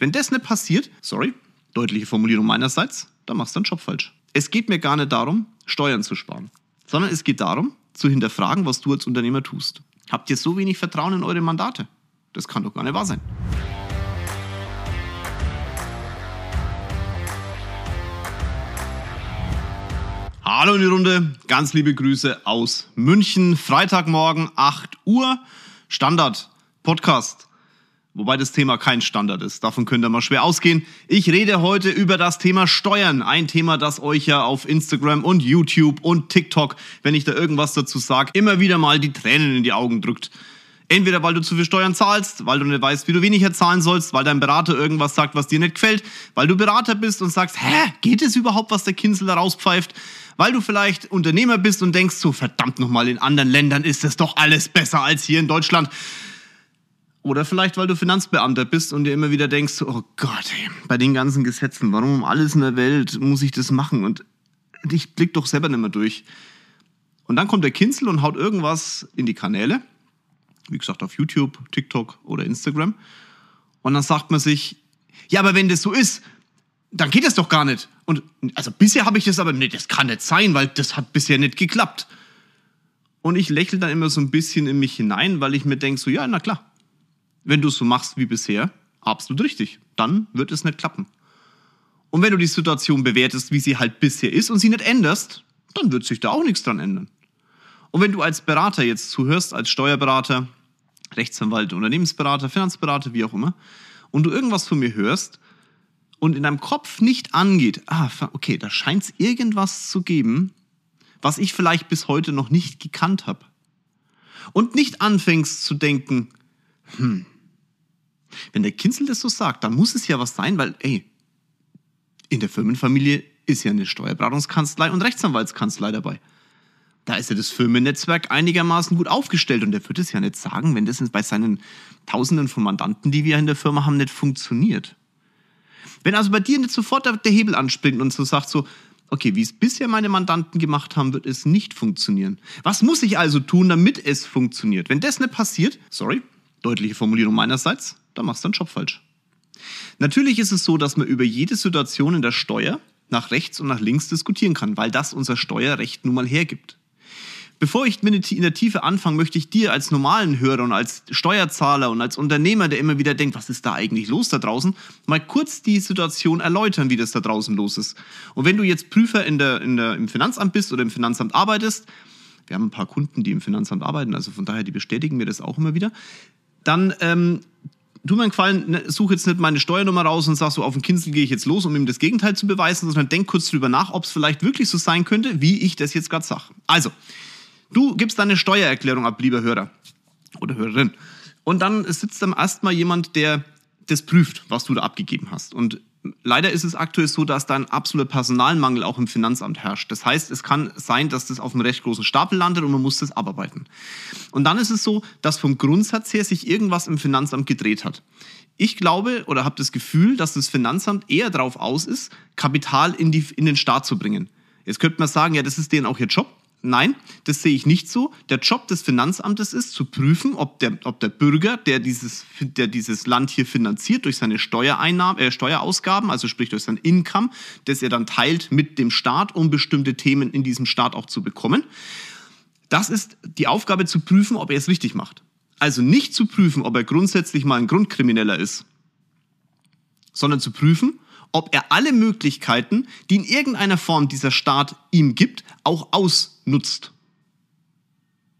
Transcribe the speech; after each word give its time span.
Wenn 0.00 0.12
das 0.12 0.30
nicht 0.30 0.44
passiert, 0.44 0.90
sorry, 1.02 1.34
deutliche 1.74 2.06
Formulierung 2.06 2.46
meinerseits, 2.46 3.08
dann 3.26 3.36
machst 3.36 3.54
du 3.54 3.60
deinen 3.60 3.64
Job 3.64 3.80
falsch. 3.80 4.14
Es 4.32 4.50
geht 4.50 4.70
mir 4.70 4.78
gar 4.78 4.96
nicht 4.96 5.12
darum, 5.12 5.44
Steuern 5.66 6.02
zu 6.02 6.14
sparen, 6.14 6.50
sondern 6.86 7.12
es 7.12 7.22
geht 7.22 7.42
darum, 7.42 7.76
zu 7.92 8.08
hinterfragen, 8.08 8.64
was 8.64 8.80
du 8.80 8.94
als 8.94 9.06
Unternehmer 9.06 9.42
tust. 9.42 9.82
Habt 10.10 10.30
ihr 10.30 10.38
so 10.38 10.56
wenig 10.56 10.78
Vertrauen 10.78 11.12
in 11.12 11.22
eure 11.22 11.42
Mandate? 11.42 11.86
Das 12.32 12.48
kann 12.48 12.62
doch 12.62 12.72
gar 12.72 12.82
nicht 12.82 12.94
wahr 12.94 13.04
sein. 13.04 13.20
Hallo 20.42 20.76
in 20.76 20.80
die 20.80 20.86
Runde, 20.86 21.36
ganz 21.46 21.74
liebe 21.74 21.94
Grüße 21.94 22.46
aus 22.46 22.88
München. 22.94 23.54
Freitagmorgen 23.54 24.50
8 24.56 24.96
Uhr, 25.04 25.38
Standard 25.88 26.48
Podcast. 26.82 27.49
Wobei 28.12 28.36
das 28.36 28.50
Thema 28.50 28.76
kein 28.76 29.02
Standard 29.02 29.40
ist. 29.40 29.62
Davon 29.62 29.84
könnt 29.84 30.04
ihr 30.04 30.08
mal 30.08 30.20
schwer 30.20 30.42
ausgehen. 30.42 30.84
Ich 31.06 31.30
rede 31.30 31.62
heute 31.62 31.90
über 31.90 32.18
das 32.18 32.38
Thema 32.38 32.66
Steuern. 32.66 33.22
Ein 33.22 33.46
Thema, 33.46 33.78
das 33.78 34.02
euch 34.02 34.26
ja 34.26 34.42
auf 34.42 34.68
Instagram 34.68 35.22
und 35.22 35.44
YouTube 35.44 36.00
und 36.02 36.28
TikTok, 36.28 36.74
wenn 37.04 37.14
ich 37.14 37.22
da 37.22 37.32
irgendwas 37.32 37.72
dazu 37.72 38.00
sage, 38.00 38.32
immer 38.34 38.58
wieder 38.58 38.78
mal 38.78 38.98
die 38.98 39.12
Tränen 39.12 39.56
in 39.56 39.62
die 39.62 39.72
Augen 39.72 40.02
drückt. 40.02 40.32
Entweder 40.88 41.22
weil 41.22 41.34
du 41.34 41.40
zu 41.40 41.54
viel 41.54 41.64
Steuern 41.64 41.94
zahlst, 41.94 42.46
weil 42.46 42.58
du 42.58 42.64
nicht 42.64 42.82
weißt, 42.82 43.06
wie 43.06 43.12
du 43.12 43.22
weniger 43.22 43.52
zahlen 43.52 43.80
sollst, 43.80 44.12
weil 44.12 44.24
dein 44.24 44.40
Berater 44.40 44.74
irgendwas 44.74 45.14
sagt, 45.14 45.36
was 45.36 45.46
dir 45.46 45.60
nicht 45.60 45.76
gefällt, 45.76 46.02
weil 46.34 46.48
du 46.48 46.56
Berater 46.56 46.96
bist 46.96 47.22
und 47.22 47.30
sagst, 47.30 47.62
hä, 47.62 47.92
geht 48.00 48.22
es 48.22 48.34
überhaupt, 48.34 48.72
was 48.72 48.82
der 48.82 48.94
Kinsel 48.94 49.28
da 49.28 49.34
rauspfeift? 49.34 49.94
Weil 50.36 50.50
du 50.50 50.60
vielleicht 50.60 51.08
Unternehmer 51.12 51.58
bist 51.58 51.80
und 51.80 51.94
denkst 51.94 52.16
so, 52.16 52.32
verdammt 52.32 52.80
nochmal, 52.80 53.06
in 53.06 53.18
anderen 53.18 53.50
Ländern 53.50 53.84
ist 53.84 54.02
es 54.02 54.16
doch 54.16 54.34
alles 54.36 54.68
besser 54.68 55.00
als 55.00 55.22
hier 55.22 55.38
in 55.38 55.46
Deutschland. 55.46 55.88
Oder 57.22 57.44
vielleicht, 57.44 57.76
weil 57.76 57.86
du 57.86 57.96
Finanzbeamter 57.96 58.64
bist 58.64 58.92
und 58.92 59.04
dir 59.04 59.12
immer 59.12 59.30
wieder 59.30 59.46
denkst, 59.46 59.82
oh 59.82 60.02
Gott, 60.16 60.52
ey, 60.52 60.70
bei 60.88 60.96
den 60.96 61.12
ganzen 61.12 61.44
Gesetzen, 61.44 61.92
warum 61.92 62.14
um 62.14 62.24
alles 62.24 62.54
in 62.54 62.62
der 62.62 62.76
Welt 62.76 63.20
muss 63.20 63.42
ich 63.42 63.50
das 63.50 63.70
machen? 63.70 64.04
Und 64.04 64.24
ich 64.90 65.14
blick 65.14 65.34
doch 65.34 65.46
selber 65.46 65.68
nicht 65.68 65.80
mehr 65.80 65.90
durch. 65.90 66.24
Und 67.26 67.36
dann 67.36 67.46
kommt 67.46 67.62
der 67.62 67.70
Kinzel 67.70 68.08
und 68.08 68.22
haut 68.22 68.36
irgendwas 68.36 69.06
in 69.16 69.26
die 69.26 69.34
Kanäle. 69.34 69.82
Wie 70.70 70.78
gesagt, 70.78 71.02
auf 71.02 71.14
YouTube, 71.18 71.58
TikTok 71.72 72.18
oder 72.24 72.44
Instagram. 72.44 72.94
Und 73.82 73.94
dann 73.94 74.02
sagt 74.02 74.30
man 74.30 74.40
sich, 74.40 74.76
ja, 75.28 75.40
aber 75.40 75.54
wenn 75.54 75.68
das 75.68 75.82
so 75.82 75.92
ist, 75.92 76.22
dann 76.90 77.10
geht 77.10 77.24
das 77.24 77.34
doch 77.34 77.48
gar 77.48 77.64
nicht. 77.64 77.88
Und 78.04 78.22
also 78.54 78.70
bisher 78.70 79.04
habe 79.04 79.18
ich 79.18 79.24
das 79.24 79.38
aber, 79.38 79.52
nee, 79.52 79.68
das 79.68 79.88
kann 79.88 80.06
nicht 80.06 80.22
sein, 80.22 80.54
weil 80.54 80.68
das 80.68 80.96
hat 80.96 81.12
bisher 81.12 81.38
nicht 81.38 81.56
geklappt. 81.56 82.06
Und 83.22 83.36
ich 83.36 83.50
lächle 83.50 83.78
dann 83.78 83.90
immer 83.90 84.08
so 84.08 84.20
ein 84.20 84.30
bisschen 84.30 84.66
in 84.66 84.78
mich 84.78 84.94
hinein, 84.94 85.40
weil 85.40 85.54
ich 85.54 85.64
mir 85.64 85.76
denke, 85.76 86.00
so, 86.00 86.10
ja, 86.10 86.26
na 86.26 86.40
klar, 86.40 86.69
wenn 87.44 87.60
du 87.60 87.68
es 87.68 87.76
so 87.76 87.84
machst 87.84 88.16
wie 88.16 88.26
bisher, 88.26 88.70
absolut 89.00 89.42
richtig. 89.42 89.80
Dann 89.96 90.26
wird 90.32 90.52
es 90.52 90.64
nicht 90.64 90.78
klappen. 90.78 91.06
Und 92.10 92.22
wenn 92.22 92.32
du 92.32 92.36
die 92.36 92.46
Situation 92.46 93.04
bewertest, 93.04 93.52
wie 93.52 93.60
sie 93.60 93.76
halt 93.76 94.00
bisher 94.00 94.32
ist 94.32 94.50
und 94.50 94.58
sie 94.58 94.68
nicht 94.68 94.82
änderst, 94.82 95.44
dann 95.74 95.92
wird 95.92 96.04
sich 96.04 96.20
da 96.20 96.30
auch 96.30 96.44
nichts 96.44 96.62
dran 96.62 96.80
ändern. 96.80 97.08
Und 97.92 98.00
wenn 98.00 98.12
du 98.12 98.22
als 98.22 98.40
Berater 98.40 98.82
jetzt 98.82 99.10
zuhörst, 99.10 99.54
als 99.54 99.68
Steuerberater, 99.68 100.48
Rechtsanwalt, 101.14 101.72
Unternehmensberater, 101.72 102.48
Finanzberater, 102.48 103.12
wie 103.14 103.24
auch 103.24 103.32
immer, 103.32 103.54
und 104.10 104.24
du 104.24 104.30
irgendwas 104.30 104.66
von 104.66 104.78
mir 104.78 104.94
hörst 104.94 105.38
und 106.18 106.36
in 106.36 106.42
deinem 106.42 106.60
Kopf 106.60 107.00
nicht 107.00 107.34
angeht, 107.34 107.82
ah, 107.86 108.10
okay, 108.32 108.58
da 108.58 108.70
scheint 108.70 109.04
es 109.04 109.14
irgendwas 109.18 109.90
zu 109.90 110.02
geben, 110.02 110.52
was 111.22 111.38
ich 111.38 111.52
vielleicht 111.52 111.88
bis 111.88 112.08
heute 112.08 112.32
noch 112.32 112.50
nicht 112.50 112.80
gekannt 112.80 113.26
habe. 113.26 113.44
Und 114.52 114.74
nicht 114.74 115.00
anfängst 115.00 115.64
zu 115.64 115.74
denken, 115.74 116.30
hm, 116.96 117.26
wenn 118.52 118.62
der 118.62 118.72
Kinzel 118.72 119.06
das 119.06 119.20
so 119.20 119.28
sagt, 119.28 119.64
dann 119.64 119.74
muss 119.74 119.94
es 119.94 120.06
ja 120.08 120.18
was 120.18 120.34
sein, 120.34 120.58
weil, 120.58 120.74
ey, 120.80 121.04
in 122.28 122.40
der 122.40 122.48
Firmenfamilie 122.48 123.24
ist 123.46 123.64
ja 123.64 123.70
eine 123.70 123.86
Steuerberatungskanzlei 123.86 124.90
und 124.90 125.02
Rechtsanwaltskanzlei 125.02 125.92
dabei. 125.92 126.20
Da 127.04 127.16
ist 127.16 127.30
ja 127.30 127.36
das 127.36 127.48
Firmennetzwerk 127.48 128.30
einigermaßen 128.30 128.96
gut 128.96 129.08
aufgestellt 129.08 129.64
und 129.64 129.72
der 129.72 129.86
wird 129.88 129.98
es 129.98 130.12
ja 130.12 130.20
nicht 130.20 130.36
sagen, 130.36 130.74
wenn 130.74 130.86
das 130.86 131.02
bei 131.10 131.22
seinen 131.22 131.60
Tausenden 132.06 132.46
von 132.46 132.62
Mandanten, 132.62 133.10
die 133.10 133.24
wir 133.24 133.38
in 133.38 133.46
der 133.46 133.56
Firma 133.56 133.84
haben, 133.84 133.96
nicht 133.96 134.10
funktioniert. 134.10 134.96
Wenn 136.04 136.14
also 136.14 136.30
bei 136.30 136.40
dir 136.40 136.58
nicht 136.58 136.70
sofort 136.70 137.06
der 137.06 137.32
Hebel 137.32 137.54
anspringt 137.54 138.00
und 138.00 138.12
so 138.12 138.24
sagt 138.24 138.48
so, 138.48 138.66
okay, 139.08 139.34
wie 139.34 139.42
es 139.42 139.52
bisher 139.52 139.88
meine 139.88 140.08
Mandanten 140.08 140.60
gemacht 140.60 140.96
haben, 140.96 141.12
wird 141.12 141.26
es 141.26 141.44
nicht 141.44 141.74
funktionieren. 141.74 142.38
Was 142.62 142.82
muss 142.82 143.02
ich 143.02 143.18
also 143.18 143.40
tun, 143.40 143.68
damit 143.68 144.04
es 144.04 144.24
funktioniert? 144.24 144.88
Wenn 144.88 145.00
das 145.00 145.18
nicht 145.18 145.32
passiert, 145.32 145.78
sorry, 145.90 146.22
deutliche 146.62 146.94
Formulierung 146.94 147.34
meinerseits, 147.34 147.96
dann 148.14 148.26
machst 148.26 148.44
du 148.44 148.48
deinen 148.48 148.58
Job 148.58 148.68
falsch. 148.68 149.02
Natürlich 149.98 150.38
ist 150.38 150.52
es 150.52 150.64
so, 150.64 150.76
dass 150.76 150.96
man 150.96 151.06
über 151.06 151.24
jede 151.24 151.56
Situation 151.56 152.14
in 152.14 152.22
der 152.22 152.32
Steuer 152.32 152.80
nach 153.10 153.30
rechts 153.30 153.60
und 153.60 153.66
nach 153.66 153.80
links 153.80 154.08
diskutieren 154.08 154.54
kann, 154.54 154.76
weil 154.76 154.90
das 154.90 155.12
unser 155.12 155.36
Steuerrecht 155.36 156.04
nun 156.04 156.14
mal 156.14 156.26
hergibt. 156.26 156.78
Bevor 157.58 157.84
ich 157.84 158.02
in 158.02 158.40
der 158.40 158.54
Tiefe 158.54 158.82
anfange, 158.82 159.18
möchte 159.18 159.36
ich 159.36 159.50
dir 159.50 159.70
als 159.70 159.90
normalen 159.90 160.40
Hörer 160.40 160.64
und 160.64 160.72
als 160.72 161.02
Steuerzahler 161.10 161.90
und 161.90 162.00
als 162.00 162.16
Unternehmer, 162.16 162.68
der 162.68 162.78
immer 162.78 162.98
wieder 162.98 163.12
denkt, 163.12 163.36
was 163.36 163.50
ist 163.50 163.66
da 163.66 163.74
eigentlich 163.74 164.08
los 164.08 164.30
da 164.30 164.38
draußen, 164.38 164.74
mal 165.04 165.20
kurz 165.20 165.60
die 165.60 165.78
Situation 165.78 166.40
erläutern, 166.40 166.88
wie 166.88 166.96
das 166.96 167.10
da 167.10 167.20
draußen 167.20 167.54
los 167.54 167.76
ist. 167.76 167.98
Und 168.34 168.46
wenn 168.46 168.56
du 168.56 168.62
jetzt 168.62 168.88
Prüfer 168.88 169.26
in 169.26 169.38
der, 169.38 169.60
in 169.60 169.76
der, 169.76 169.94
im 169.94 170.08
Finanzamt 170.08 170.54
bist 170.54 170.72
oder 170.72 170.80
im 170.80 170.90
Finanzamt 170.90 171.34
arbeitest, 171.34 171.84
wir 172.46 172.54
haben 172.54 172.64
ein 172.64 172.70
paar 172.70 172.86
Kunden, 172.86 173.22
die 173.24 173.30
im 173.30 173.42
Finanzamt 173.42 173.82
arbeiten, 173.82 174.14
also 174.14 174.30
von 174.30 174.46
daher, 174.46 174.64
die 174.64 174.72
bestätigen 174.72 175.18
mir 175.18 175.26
das 175.26 175.42
auch 175.42 175.58
immer 175.58 175.74
wieder, 175.74 175.92
dann 176.64 176.94
ähm, 177.00 177.40
tu 178.06 178.16
mir 178.16 178.22
einen 178.22 178.30
Gefallen, 178.30 178.70
ne, 178.70 178.82
such 178.86 179.10
jetzt 179.10 179.26
nicht 179.26 179.38
meine 179.38 179.60
Steuernummer 179.60 180.02
raus 180.02 180.28
und 180.28 180.36
sag 180.36 180.50
so, 180.50 180.64
auf 180.64 180.74
den 180.74 180.82
Kinsel 180.82 181.12
gehe 181.12 181.24
ich 181.24 181.30
jetzt 181.30 181.46
los, 181.46 181.66
um 181.66 181.76
ihm 181.76 181.86
das 181.86 181.98
Gegenteil 181.98 182.36
zu 182.36 182.46
beweisen, 182.46 182.86
sondern 182.86 183.08
denk 183.08 183.26
kurz 183.26 183.50
drüber 183.50 183.68
nach, 183.68 183.92
ob 183.92 184.04
es 184.04 184.12
vielleicht 184.12 184.42
wirklich 184.42 184.68
so 184.68 184.78
sein 184.78 185.04
könnte, 185.04 185.40
wie 185.40 185.60
ich 185.60 185.76
das 185.76 185.94
jetzt 185.94 186.10
gerade 186.10 186.24
sage. 186.24 186.44
Also, 186.66 186.90
du 187.72 187.96
gibst 187.96 188.18
deine 188.18 188.36
Steuererklärung 188.36 189.06
ab, 189.06 189.20
lieber 189.20 189.42
Hörer 189.42 189.70
oder 190.40 190.54
Hörerin. 190.54 190.92
Und 191.44 191.60
dann 191.60 191.90
sitzt 191.92 192.22
dann 192.22 192.32
erstmal 192.32 192.72
jemand, 192.72 193.16
der 193.16 193.44
das 193.86 194.02
prüft, 194.02 194.44
was 194.48 194.64
du 194.64 194.74
da 194.74 194.82
abgegeben 194.82 195.28
hast. 195.30 195.54
Und 195.54 195.80
Leider 196.22 196.50
ist 196.50 196.64
es 196.64 196.74
aktuell 196.74 197.08
so, 197.08 197.24
dass 197.24 197.44
da 197.44 197.54
ein 197.54 197.68
absoluter 197.68 198.08
Personalmangel 198.08 198.84
auch 198.84 198.96
im 198.96 199.06
Finanzamt 199.06 199.58
herrscht. 199.58 199.90
Das 199.90 200.06
heißt, 200.06 200.30
es 200.30 200.42
kann 200.42 200.72
sein, 200.76 201.10
dass 201.10 201.26
das 201.26 201.40
auf 201.40 201.52
einem 201.52 201.60
recht 201.60 201.82
großen 201.82 202.04
Stapel 202.04 202.38
landet 202.38 202.64
und 202.64 202.70
man 202.70 202.80
muss 202.80 202.98
das 202.98 203.12
abarbeiten. 203.12 203.66
Und 204.30 204.44
dann 204.44 204.56
ist 204.56 204.70
es 204.70 204.82
so, 204.82 205.02
dass 205.20 205.38
vom 205.38 205.58
Grundsatz 205.58 206.14
her 206.14 206.24
sich 206.24 206.48
irgendwas 206.48 206.86
im 206.86 206.96
Finanzamt 206.96 207.46
gedreht 207.46 207.84
hat. 207.84 208.02
Ich 208.56 208.76
glaube 208.76 209.24
oder 209.26 209.44
habe 209.44 209.56
das 209.56 209.72
Gefühl, 209.72 210.16
dass 210.16 210.34
das 210.34 210.48
Finanzamt 210.48 211.10
eher 211.10 211.28
darauf 211.28 211.56
aus 211.56 211.86
ist, 211.86 212.10
Kapital 212.36 212.94
in, 212.94 213.12
die, 213.12 213.26
in 213.36 213.44
den 213.44 213.56
Staat 213.56 213.84
zu 213.84 213.98
bringen. 213.98 214.30
Jetzt 214.64 214.80
könnte 214.80 214.98
man 214.98 215.08
sagen, 215.08 215.34
ja, 215.34 215.42
das 215.42 215.58
ist 215.58 215.72
denen 215.72 215.86
auch 215.86 215.98
ihr 215.98 216.06
Job. 216.06 216.28
Nein, 216.62 216.94
das 217.24 217.42
sehe 217.42 217.54
ich 217.54 217.64
nicht 217.64 217.88
so. 217.88 218.12
Der 218.28 218.38
Job 218.38 218.68
des 218.68 218.82
Finanzamtes 218.82 219.54
ist 219.54 219.72
zu 219.72 219.86
prüfen, 219.86 220.34
ob 220.34 220.58
der, 220.58 220.78
ob 220.84 221.00
der 221.00 221.08
Bürger, 221.08 221.56
der 221.56 221.78
dieses, 221.78 222.26
der 222.40 222.66
dieses 222.66 223.06
Land 223.06 223.30
hier 223.30 223.46
finanziert 223.46 224.04
durch 224.04 224.18
seine 224.18 224.38
Steuereinnahmen, 224.38 225.22
äh, 225.22 225.32
Steuerausgaben, 225.32 226.10
also 226.10 226.28
sprich 226.28 226.50
durch 226.50 226.64
sein 226.64 226.76
Income, 226.76 227.30
das 227.64 227.82
er 227.82 227.88
dann 227.88 228.04
teilt 228.04 228.52
mit 228.52 228.78
dem 228.78 228.90
Staat, 228.90 229.34
um 229.34 229.48
bestimmte 229.48 229.94
Themen 229.94 230.30
in 230.30 230.44
diesem 230.44 230.66
Staat 230.66 230.94
auch 230.94 231.06
zu 231.06 231.22
bekommen. 231.22 231.64
Das 232.68 232.90
ist 232.90 233.16
die 233.24 233.46
Aufgabe 233.46 233.86
zu 233.86 234.00
prüfen, 234.00 234.36
ob 234.36 234.50
er 234.50 234.58
es 234.58 234.68
richtig 234.68 234.94
macht. 234.94 235.22
Also 235.58 235.80
nicht 235.80 236.14
zu 236.14 236.26
prüfen, 236.26 236.62
ob 236.62 236.76
er 236.76 236.84
grundsätzlich 236.84 237.44
mal 237.46 237.56
ein 237.56 237.66
Grundkrimineller 237.68 238.38
ist, 238.38 238.66
sondern 240.12 240.40
zu 240.40 240.50
prüfen, 240.50 240.98
ob 241.32 241.54
er 241.54 241.72
alle 241.72 241.92
Möglichkeiten, 241.92 242.88
die 243.08 243.16
in 243.16 243.24
irgendeiner 243.24 243.78
Form 243.78 244.08
dieser 244.08 244.30
Staat 244.30 244.76
ihm 244.90 245.14
gibt, 245.14 245.44
auch 245.64 245.88
ausnutzt. 245.92 246.92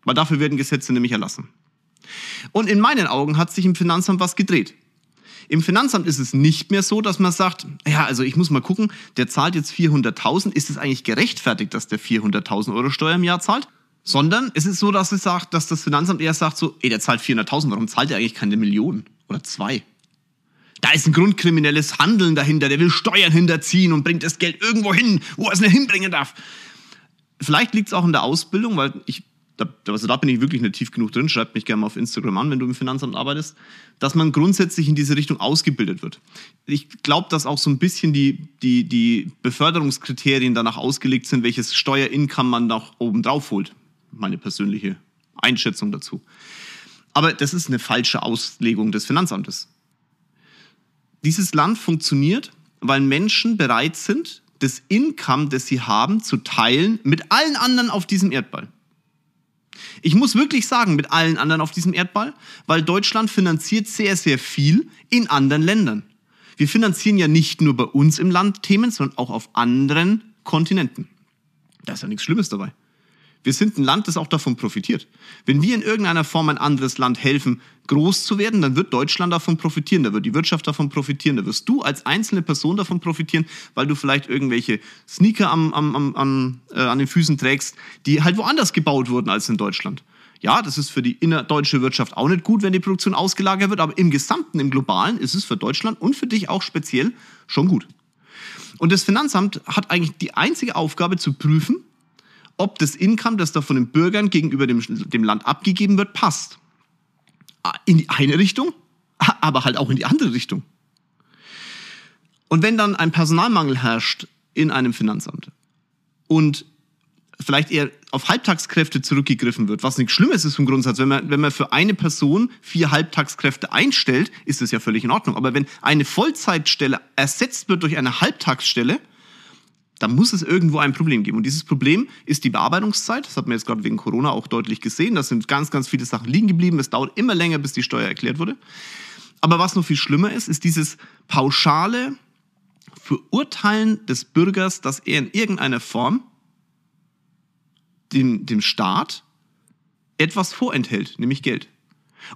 Weil 0.04 0.14
dafür 0.14 0.40
werden 0.40 0.58
Gesetze 0.58 0.92
nämlich 0.92 1.12
erlassen. 1.12 1.48
Und 2.52 2.68
in 2.68 2.80
meinen 2.80 3.06
Augen 3.06 3.36
hat 3.36 3.52
sich 3.52 3.64
im 3.64 3.74
Finanzamt 3.74 4.20
was 4.20 4.36
gedreht. 4.36 4.74
Im 5.48 5.62
Finanzamt 5.62 6.06
ist 6.06 6.20
es 6.20 6.32
nicht 6.32 6.70
mehr 6.70 6.82
so, 6.82 7.00
dass 7.00 7.18
man 7.18 7.32
sagt, 7.32 7.66
ja, 7.86 8.04
also 8.04 8.22
ich 8.22 8.36
muss 8.36 8.50
mal 8.50 8.62
gucken, 8.62 8.92
der 9.16 9.26
zahlt 9.26 9.56
jetzt 9.56 9.72
400.000, 9.72 10.52
ist 10.52 10.70
es 10.70 10.78
eigentlich 10.78 11.02
gerechtfertigt, 11.02 11.74
dass 11.74 11.88
der 11.88 11.98
400.000 11.98 12.72
Euro 12.74 12.90
Steuer 12.90 13.16
im 13.16 13.24
Jahr 13.24 13.40
zahlt? 13.40 13.66
Sondern 14.04 14.52
es 14.54 14.64
ist 14.64 14.78
so, 14.78 14.92
dass 14.92 15.12
es 15.12 15.24
sagt, 15.24 15.52
dass 15.52 15.66
das 15.66 15.82
Finanzamt 15.82 16.20
eher 16.20 16.34
sagt 16.34 16.56
so, 16.56 16.76
ey, 16.82 16.88
der 16.88 17.00
zahlt 17.00 17.20
400.000, 17.20 17.70
warum 17.70 17.88
zahlt 17.88 18.10
er 18.10 18.18
eigentlich 18.18 18.34
keine 18.34 18.56
Million 18.56 19.04
oder 19.28 19.42
zwei? 19.42 19.82
Da 20.80 20.92
ist 20.92 21.06
ein 21.06 21.12
grundkriminelles 21.12 21.98
Handeln 21.98 22.34
dahinter, 22.34 22.68
der 22.68 22.80
will 22.80 22.90
Steuern 22.90 23.32
hinterziehen 23.32 23.92
und 23.92 24.02
bringt 24.02 24.22
das 24.22 24.38
Geld 24.38 24.62
irgendwo 24.62 24.94
hin, 24.94 25.20
wo 25.36 25.46
er 25.46 25.52
es 25.52 25.60
nicht 25.60 25.72
hinbringen 25.72 26.10
darf. 26.10 26.34
Vielleicht 27.40 27.74
liegt 27.74 27.88
es 27.88 27.94
auch 27.94 28.04
in 28.04 28.12
der 28.12 28.22
Ausbildung, 28.22 28.76
weil 28.76 28.92
ich, 29.06 29.24
da, 29.56 29.68
also 29.88 30.06
da 30.06 30.16
bin 30.16 30.30
ich 30.30 30.40
wirklich 30.40 30.62
nicht 30.62 30.74
tief 30.74 30.90
genug 30.90 31.12
drin, 31.12 31.28
schreibt 31.28 31.54
mich 31.54 31.64
gerne 31.64 31.80
mal 31.80 31.86
auf 31.86 31.96
Instagram 31.96 32.36
an, 32.38 32.50
wenn 32.50 32.58
du 32.58 32.66
im 32.66 32.74
Finanzamt 32.74 33.14
arbeitest, 33.14 33.56
dass 33.98 34.14
man 34.14 34.32
grundsätzlich 34.32 34.88
in 34.88 34.94
diese 34.94 35.16
Richtung 35.16 35.38
ausgebildet 35.40 36.02
wird. 36.02 36.20
Ich 36.66 36.88
glaube, 37.02 37.28
dass 37.30 37.46
auch 37.46 37.58
so 37.58 37.70
ein 37.70 37.78
bisschen 37.78 38.12
die, 38.12 38.48
die, 38.62 38.84
die 38.84 39.32
Beförderungskriterien 39.42 40.54
danach 40.54 40.76
ausgelegt 40.76 41.26
sind, 41.26 41.42
welches 41.42 41.74
Steuerincome 41.74 42.48
man 42.48 42.66
noch 42.66 42.94
oben 42.98 43.22
drauf 43.22 43.50
holt. 43.50 43.74
Meine 44.12 44.38
persönliche 44.38 44.96
Einschätzung 45.36 45.92
dazu. 45.92 46.22
Aber 47.12 47.32
das 47.32 47.54
ist 47.54 47.68
eine 47.68 47.78
falsche 47.78 48.22
Auslegung 48.22 48.92
des 48.92 49.04
Finanzamtes 49.04 49.68
Dieses 51.24 51.54
Land 51.54 51.78
funktioniert, 51.78 52.52
weil 52.80 53.00
Menschen 53.00 53.56
bereit 53.56 53.96
sind, 53.96 54.42
das 54.60 54.82
Income, 54.88 55.48
das 55.48 55.66
sie 55.66 55.80
haben, 55.80 56.22
zu 56.22 56.38
teilen 56.38 57.00
mit 57.02 57.30
allen 57.32 57.56
anderen 57.56 57.90
auf 57.90 58.06
diesem 58.06 58.32
Erdball. 58.32 58.68
Ich 60.02 60.14
muss 60.14 60.34
wirklich 60.34 60.66
sagen, 60.66 60.96
mit 60.96 61.12
allen 61.12 61.38
anderen 61.38 61.60
auf 61.60 61.70
diesem 61.70 61.94
Erdball, 61.94 62.34
weil 62.66 62.82
Deutschland 62.82 63.30
finanziert 63.30 63.86
sehr, 63.88 64.16
sehr 64.16 64.38
viel 64.38 64.88
in 65.08 65.28
anderen 65.28 65.62
Ländern. 65.62 66.02
Wir 66.56 66.68
finanzieren 66.68 67.16
ja 67.16 67.28
nicht 67.28 67.62
nur 67.62 67.76
bei 67.76 67.84
uns 67.84 68.18
im 68.18 68.30
Land 68.30 68.62
Themen, 68.62 68.90
sondern 68.90 69.16
auch 69.16 69.30
auf 69.30 69.48
anderen 69.54 70.34
Kontinenten. 70.44 71.08
Da 71.84 71.94
ist 71.94 72.02
ja 72.02 72.08
nichts 72.08 72.24
Schlimmes 72.24 72.50
dabei. 72.50 72.72
Wir 73.42 73.54
sind 73.54 73.78
ein 73.78 73.84
Land, 73.84 74.06
das 74.06 74.18
auch 74.18 74.26
davon 74.26 74.56
profitiert. 74.56 75.06
Wenn 75.46 75.62
wir 75.62 75.74
in 75.74 75.80
irgendeiner 75.82 76.24
Form 76.24 76.50
ein 76.50 76.58
anderes 76.58 76.98
Land 76.98 77.22
helfen, 77.22 77.62
groß 77.86 78.24
zu 78.24 78.38
werden, 78.38 78.60
dann 78.60 78.76
wird 78.76 78.92
Deutschland 78.92 79.32
davon 79.32 79.56
profitieren, 79.56 80.02
da 80.02 80.12
wird 80.12 80.26
die 80.26 80.34
Wirtschaft 80.34 80.66
davon 80.66 80.90
profitieren, 80.90 81.36
da 81.36 81.46
wirst 81.46 81.68
du 81.68 81.82
als 81.82 82.04
einzelne 82.06 82.42
Person 82.42 82.76
davon 82.76 83.00
profitieren, 83.00 83.46
weil 83.74 83.86
du 83.86 83.94
vielleicht 83.94 84.28
irgendwelche 84.28 84.78
Sneaker 85.08 85.50
am, 85.50 85.72
am, 85.72 86.14
am, 86.14 86.60
äh, 86.70 86.80
an 86.80 86.98
den 86.98 87.08
Füßen 87.08 87.38
trägst, 87.38 87.76
die 88.06 88.22
halt 88.22 88.36
woanders 88.36 88.72
gebaut 88.72 89.08
wurden 89.08 89.30
als 89.30 89.48
in 89.48 89.56
Deutschland. 89.56 90.02
Ja, 90.40 90.62
das 90.62 90.78
ist 90.78 90.90
für 90.90 91.02
die 91.02 91.12
innerdeutsche 91.12 91.82
Wirtschaft 91.82 92.16
auch 92.16 92.28
nicht 92.28 92.44
gut, 92.44 92.62
wenn 92.62 92.72
die 92.72 92.80
Produktion 92.80 93.14
ausgelagert 93.14 93.70
wird, 93.70 93.80
aber 93.80 93.96
im 93.98 94.10
Gesamten, 94.10 94.60
im 94.60 94.70
Globalen 94.70 95.18
ist 95.18 95.34
es 95.34 95.44
für 95.44 95.56
Deutschland 95.56 96.00
und 96.00 96.14
für 96.14 96.26
dich 96.26 96.48
auch 96.48 96.62
speziell 96.62 97.12
schon 97.46 97.68
gut. 97.68 97.86
Und 98.78 98.92
das 98.92 99.02
Finanzamt 99.02 99.60
hat 99.66 99.90
eigentlich 99.90 100.16
die 100.16 100.34
einzige 100.34 100.76
Aufgabe 100.76 101.16
zu 101.16 101.34
prüfen, 101.34 101.84
ob 102.60 102.78
das 102.78 102.94
Income, 102.94 103.38
das 103.38 103.52
da 103.52 103.62
von 103.62 103.76
den 103.76 103.88
Bürgern 103.88 104.28
gegenüber 104.28 104.66
dem, 104.66 104.82
dem 104.86 105.24
Land 105.24 105.46
abgegeben 105.46 105.96
wird, 105.96 106.12
passt. 106.12 106.58
Ah, 107.62 107.72
in 107.86 107.98
die 107.98 108.08
eine 108.10 108.38
Richtung, 108.38 108.72
aber 109.18 109.64
halt 109.64 109.76
auch 109.76 109.90
in 109.90 109.96
die 109.96 110.04
andere 110.04 110.32
Richtung. 110.32 110.62
Und 112.48 112.62
wenn 112.62 112.76
dann 112.76 112.96
ein 112.96 113.12
Personalmangel 113.12 113.82
herrscht 113.82 114.26
in 114.54 114.70
einem 114.70 114.92
Finanzamt 114.92 115.50
und 116.28 116.66
vielleicht 117.40 117.70
eher 117.70 117.90
auf 118.10 118.28
Halbtagskräfte 118.28 119.00
zurückgegriffen 119.00 119.68
wird, 119.68 119.82
was 119.82 119.96
nichts 119.96 120.12
Schlimmes 120.12 120.44
ist 120.44 120.58
im 120.58 120.66
Grundsatz. 120.66 120.98
Wenn 120.98 121.08
man, 121.08 121.30
wenn 121.30 121.40
man 121.40 121.50
für 121.50 121.72
eine 121.72 121.94
Person 121.94 122.50
vier 122.60 122.90
Halbtagskräfte 122.90 123.72
einstellt, 123.72 124.30
ist 124.44 124.60
das 124.60 124.70
ja 124.70 124.80
völlig 124.80 125.04
in 125.04 125.10
Ordnung. 125.10 125.36
Aber 125.36 125.54
wenn 125.54 125.66
eine 125.80 126.04
Vollzeitstelle 126.04 127.00
ersetzt 127.16 127.70
wird 127.70 127.82
durch 127.82 127.96
eine 127.96 128.20
Halbtagsstelle, 128.20 129.00
da 130.00 130.08
muss 130.08 130.32
es 130.32 130.42
irgendwo 130.42 130.78
ein 130.78 130.94
Problem 130.94 131.22
geben. 131.22 131.36
Und 131.36 131.44
dieses 131.44 131.62
Problem 131.62 132.08
ist 132.24 132.44
die 132.44 132.50
Bearbeitungszeit. 132.50 133.26
Das 133.26 133.36
hat 133.36 133.46
man 133.46 133.52
jetzt 133.52 133.66
gerade 133.66 133.84
wegen 133.84 133.98
Corona 133.98 134.30
auch 134.30 134.46
deutlich 134.46 134.80
gesehen. 134.80 135.14
Da 135.14 135.22
sind 135.22 135.46
ganz, 135.46 135.70
ganz 135.70 135.88
viele 135.88 136.06
Sachen 136.06 136.26
liegen 136.26 136.48
geblieben. 136.48 136.78
Es 136.78 136.88
dauert 136.88 137.16
immer 137.18 137.34
länger, 137.34 137.58
bis 137.58 137.74
die 137.74 137.82
Steuer 137.82 138.08
erklärt 138.08 138.38
wurde. 138.38 138.56
Aber 139.42 139.58
was 139.58 139.76
noch 139.76 139.84
viel 139.84 139.96
schlimmer 139.96 140.32
ist, 140.32 140.48
ist 140.48 140.64
dieses 140.64 140.96
pauschale 141.28 142.16
Verurteilen 142.98 144.04
des 144.06 144.24
Bürgers, 144.24 144.80
dass 144.80 145.00
er 145.00 145.18
in 145.18 145.30
irgendeiner 145.32 145.80
Form 145.80 146.22
dem, 148.14 148.46
dem 148.46 148.62
Staat 148.62 149.22
etwas 150.16 150.54
vorenthält, 150.54 151.18
nämlich 151.18 151.42
Geld. 151.42 151.68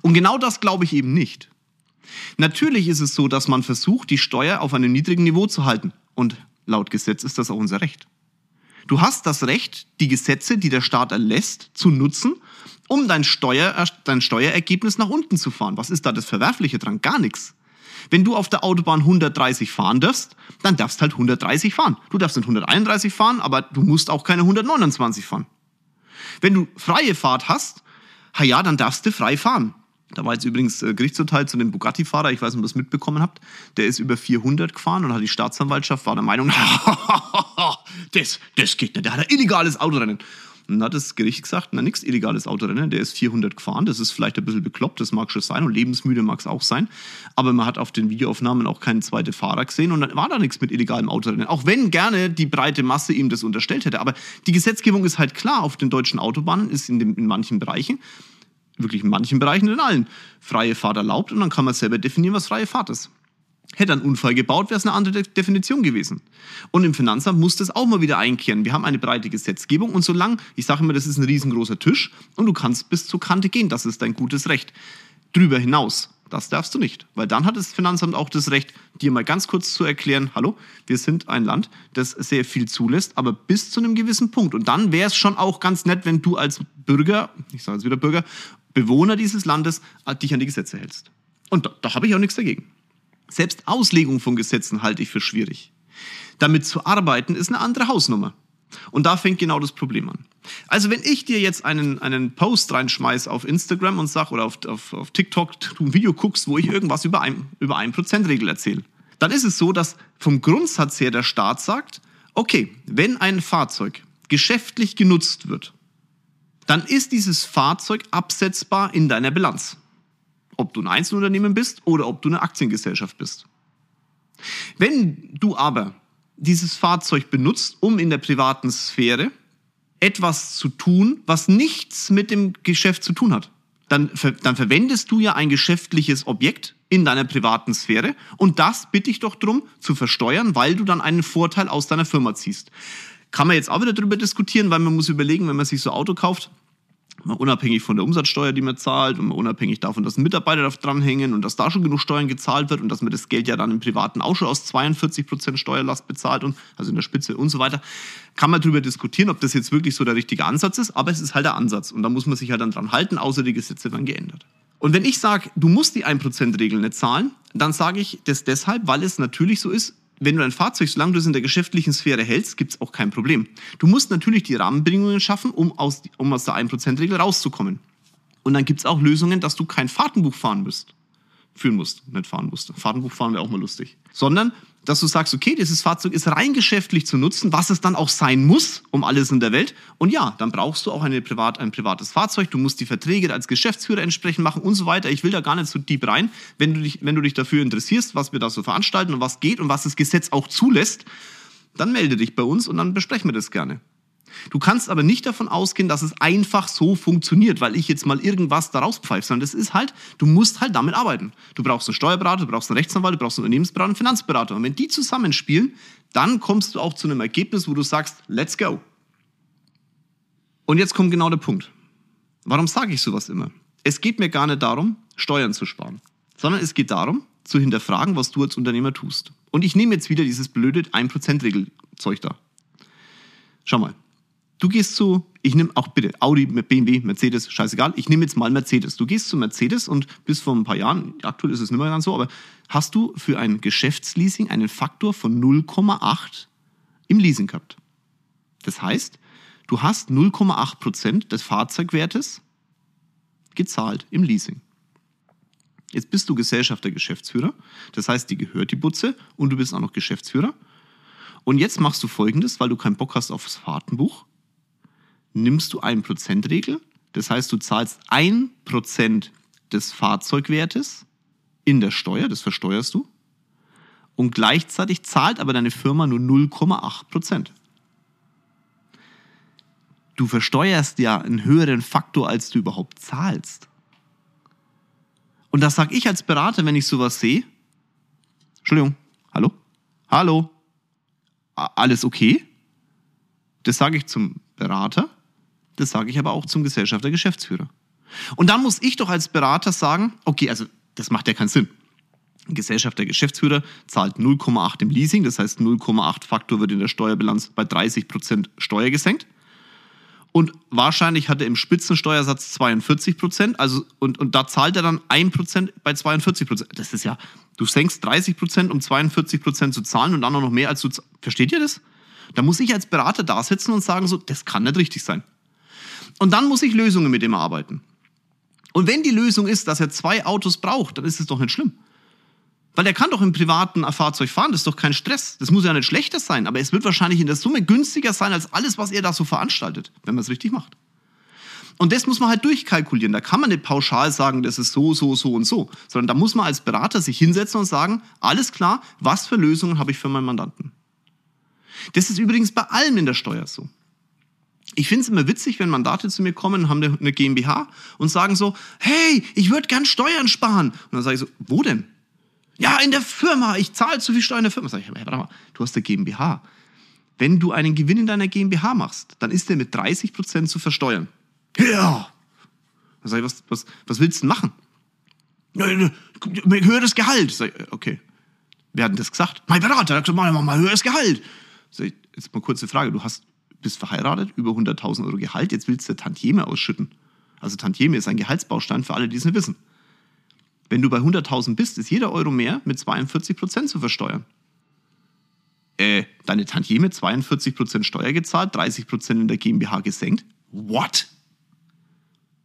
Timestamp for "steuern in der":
364.23-364.52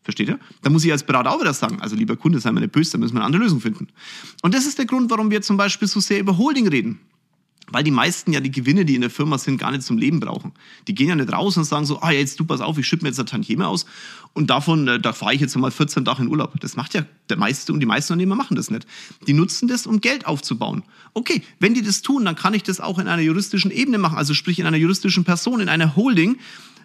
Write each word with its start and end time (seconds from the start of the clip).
Versteht 0.02 0.30
ihr? 0.30 0.40
Da 0.64 0.70
muss 0.70 0.84
ich 0.84 0.92
als 0.92 1.04
Berater 1.04 1.32
auch 1.32 1.40
wieder 1.40 1.54
sagen, 1.54 1.80
also 1.82 1.96
lieber 1.96 2.18
Kunde, 2.18 2.40
sei 2.40 2.52
mir 2.52 2.62
nicht 2.62 2.72
böse, 2.72 2.94
da 2.94 2.98
müssen 2.98 3.14
wir 3.14 3.20
eine 3.20 3.26
andere 3.26 3.44
Lösung 3.44 3.62
finden. 3.62 3.90
Und 4.42 4.56
das 4.56 4.66
ist 4.66 4.80
der 4.80 4.86
Grund, 4.86 5.12
warum 5.12 5.30
wir 5.30 5.42
zum 5.42 5.58
Beispiel 5.58 5.88
so 5.88 6.00
sehr 6.00 6.20
über 6.20 6.38
Holding 6.38 6.68
reden. 6.68 7.00
Weil 7.72 7.84
die 7.84 7.92
meisten 7.92 8.34
ja 8.34 8.40
die 8.40 8.52
Gewinne, 8.52 8.86
die 8.86 8.96
in 8.96 9.02
der 9.02 9.10
Firma 9.10 9.38
sind, 9.38 9.58
gar 9.58 9.72
nicht 9.72 9.84
zum 9.84 9.98
Leben 9.98 10.20
brauchen. 10.20 10.54
Die 10.88 10.96
gehen 10.96 11.10
ja 11.10 11.16
nicht 11.16 11.32
raus 11.32 11.58
und 11.58 11.64
sagen 11.64 11.86
so, 11.86 12.02
ah, 12.02 12.12
jetzt 12.12 12.40
du 12.40 12.46
pass 12.46 12.62
auf, 12.62 12.78
ich 12.78 12.88
schütte 12.88 13.04
mir 13.04 13.10
jetzt 13.10 13.20
eine 13.20 13.26
Tantieme 13.26 13.68
aus 13.68 13.86
und 14.34 14.50
davon, 14.50 14.88
äh, 14.88 15.00
da 15.00 15.14
fahre 15.14 15.34
ich 15.34 15.42
jetzt 15.42 15.56
mal 15.56 15.72
14 15.72 16.06
Tage 16.06 16.24
in 16.24 16.30
Urlaub. 16.30 16.60
Das 16.60 16.76
macht 16.76 16.94
ja 16.94 17.06
der 17.30 17.38
meiste 17.38 17.74
und 17.74 17.80
die 17.80 17.86
meisten 17.86 18.14
Unternehmer 18.14 18.36
machen 18.36 18.56
das 18.56 18.72
nicht. 18.72 18.88
Die 19.28 19.34
nutzen 19.34 19.68
das, 19.68 19.86
um 19.86 20.02
Geld 20.02 20.26
aufzubauen. 20.26 20.84
Okay, 21.14 21.44
wenn 21.60 21.74
die 21.74 21.82
das 21.82 22.02
tun, 22.02 22.26
dann 22.26 22.36
kann 22.36 22.54
ich 22.54 22.64
das 22.64 22.80
auch 22.80 23.00
in 23.00 23.08
einer 23.08 23.22
juristischen 23.22 23.72
Ebene 23.72 23.98
machen, 23.98 24.18
also 24.18 24.34
sprich 24.34 24.60
in 24.60 24.66
einer 24.66 24.78
juristischen 24.78 25.24
Person, 25.24 25.60
in 25.60 25.70
einer 25.70 25.96
Holding, 25.96 26.38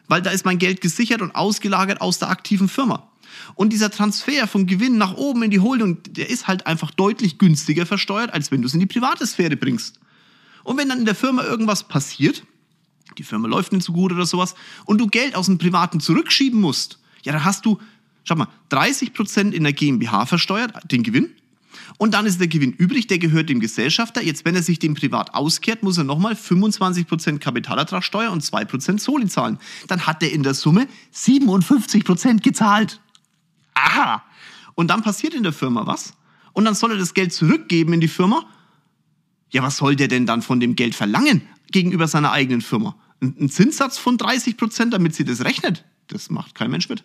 weil 0.08 0.22
da 0.22 0.30
ist 0.30 0.44
mein 0.44 0.58
Geld 0.58 0.80
gesichert 0.80 1.22
und 1.22 1.34
ausgelagert 1.34 2.00
aus 2.00 2.18
der 2.18 2.30
aktiven 2.30 2.68
Firma. 2.68 3.08
Und 3.54 3.72
dieser 3.72 3.90
Transfer 3.90 4.46
von 4.46 4.66
Gewinn 4.66 4.98
nach 4.98 5.14
oben 5.14 5.42
in 5.42 5.50
die 5.50 5.60
Holding, 5.60 5.98
der 6.10 6.30
ist 6.30 6.46
halt 6.46 6.66
einfach 6.66 6.90
deutlich 6.90 7.38
günstiger 7.38 7.86
versteuert, 7.86 8.32
als 8.32 8.50
wenn 8.50 8.62
du 8.62 8.68
es 8.68 8.74
in 8.74 8.80
die 8.80 8.86
private 8.86 9.26
Sphäre 9.26 9.56
bringst. 9.56 9.98
Und 10.64 10.78
wenn 10.78 10.88
dann 10.88 10.98
in 10.98 11.04
der 11.04 11.14
Firma 11.14 11.44
irgendwas 11.44 11.86
passiert, 11.86 12.42
die 13.16 13.22
Firma 13.22 13.46
läuft 13.46 13.72
nicht 13.72 13.84
so 13.84 13.92
gut 13.92 14.12
oder 14.12 14.26
sowas, 14.26 14.54
und 14.84 14.98
du 14.98 15.06
Geld 15.06 15.36
aus 15.36 15.46
dem 15.46 15.58
Privaten 15.58 16.00
zurückschieben 16.00 16.60
musst, 16.60 16.98
ja, 17.22 17.32
dann 17.32 17.44
hast 17.44 17.64
du, 17.64 17.78
schau 18.24 18.34
mal, 18.34 18.48
30 18.70 19.12
Prozent 19.14 19.54
in 19.54 19.62
der 19.62 19.72
GmbH 19.72 20.26
versteuert, 20.26 20.72
den 20.90 21.02
Gewinn. 21.02 21.30
Und 21.98 22.14
dann 22.14 22.26
ist 22.26 22.40
der 22.40 22.48
Gewinn 22.48 22.72
übrig, 22.72 23.06
der 23.06 23.18
gehört 23.18 23.48
dem 23.48 23.60
Gesellschafter. 23.60 24.22
Jetzt, 24.22 24.44
wenn 24.44 24.54
er 24.54 24.62
sich 24.62 24.78
dem 24.78 24.94
privat 24.94 25.34
auskehrt, 25.34 25.82
muss 25.82 25.98
er 25.98 26.04
nochmal 26.04 26.34
25 26.34 27.06
Prozent 27.06 27.40
Kapitalertragssteuer 27.40 28.30
und 28.30 28.42
2% 28.42 28.98
Soli 28.98 29.26
zahlen. 29.26 29.58
Dann 29.86 30.06
hat 30.06 30.22
er 30.22 30.32
in 30.32 30.42
der 30.42 30.54
Summe 30.54 30.88
57 31.12 32.04
Prozent 32.04 32.42
gezahlt. 32.42 33.00
Aha! 33.74 34.22
Und 34.74 34.88
dann 34.88 35.02
passiert 35.02 35.34
in 35.34 35.42
der 35.42 35.52
Firma 35.52 35.86
was. 35.86 36.14
Und 36.52 36.64
dann 36.64 36.74
soll 36.74 36.92
er 36.92 36.98
das 36.98 37.14
Geld 37.14 37.32
zurückgeben 37.32 37.92
in 37.92 38.00
die 38.00 38.08
Firma 38.08 38.46
ja, 39.54 39.62
was 39.62 39.76
soll 39.76 39.94
der 39.94 40.08
denn 40.08 40.26
dann 40.26 40.42
von 40.42 40.58
dem 40.58 40.74
Geld 40.74 40.94
verlangen 40.96 41.42
gegenüber 41.70 42.08
seiner 42.08 42.32
eigenen 42.32 42.60
Firma? 42.60 42.96
Ein 43.20 43.48
Zinssatz 43.48 43.98
von 43.98 44.18
30 44.18 44.56
Prozent, 44.56 44.92
damit 44.92 45.14
sie 45.14 45.24
das 45.24 45.44
rechnet? 45.44 45.84
Das 46.08 46.28
macht 46.28 46.56
kein 46.56 46.70
Mensch 46.70 46.88
mit. 46.88 47.04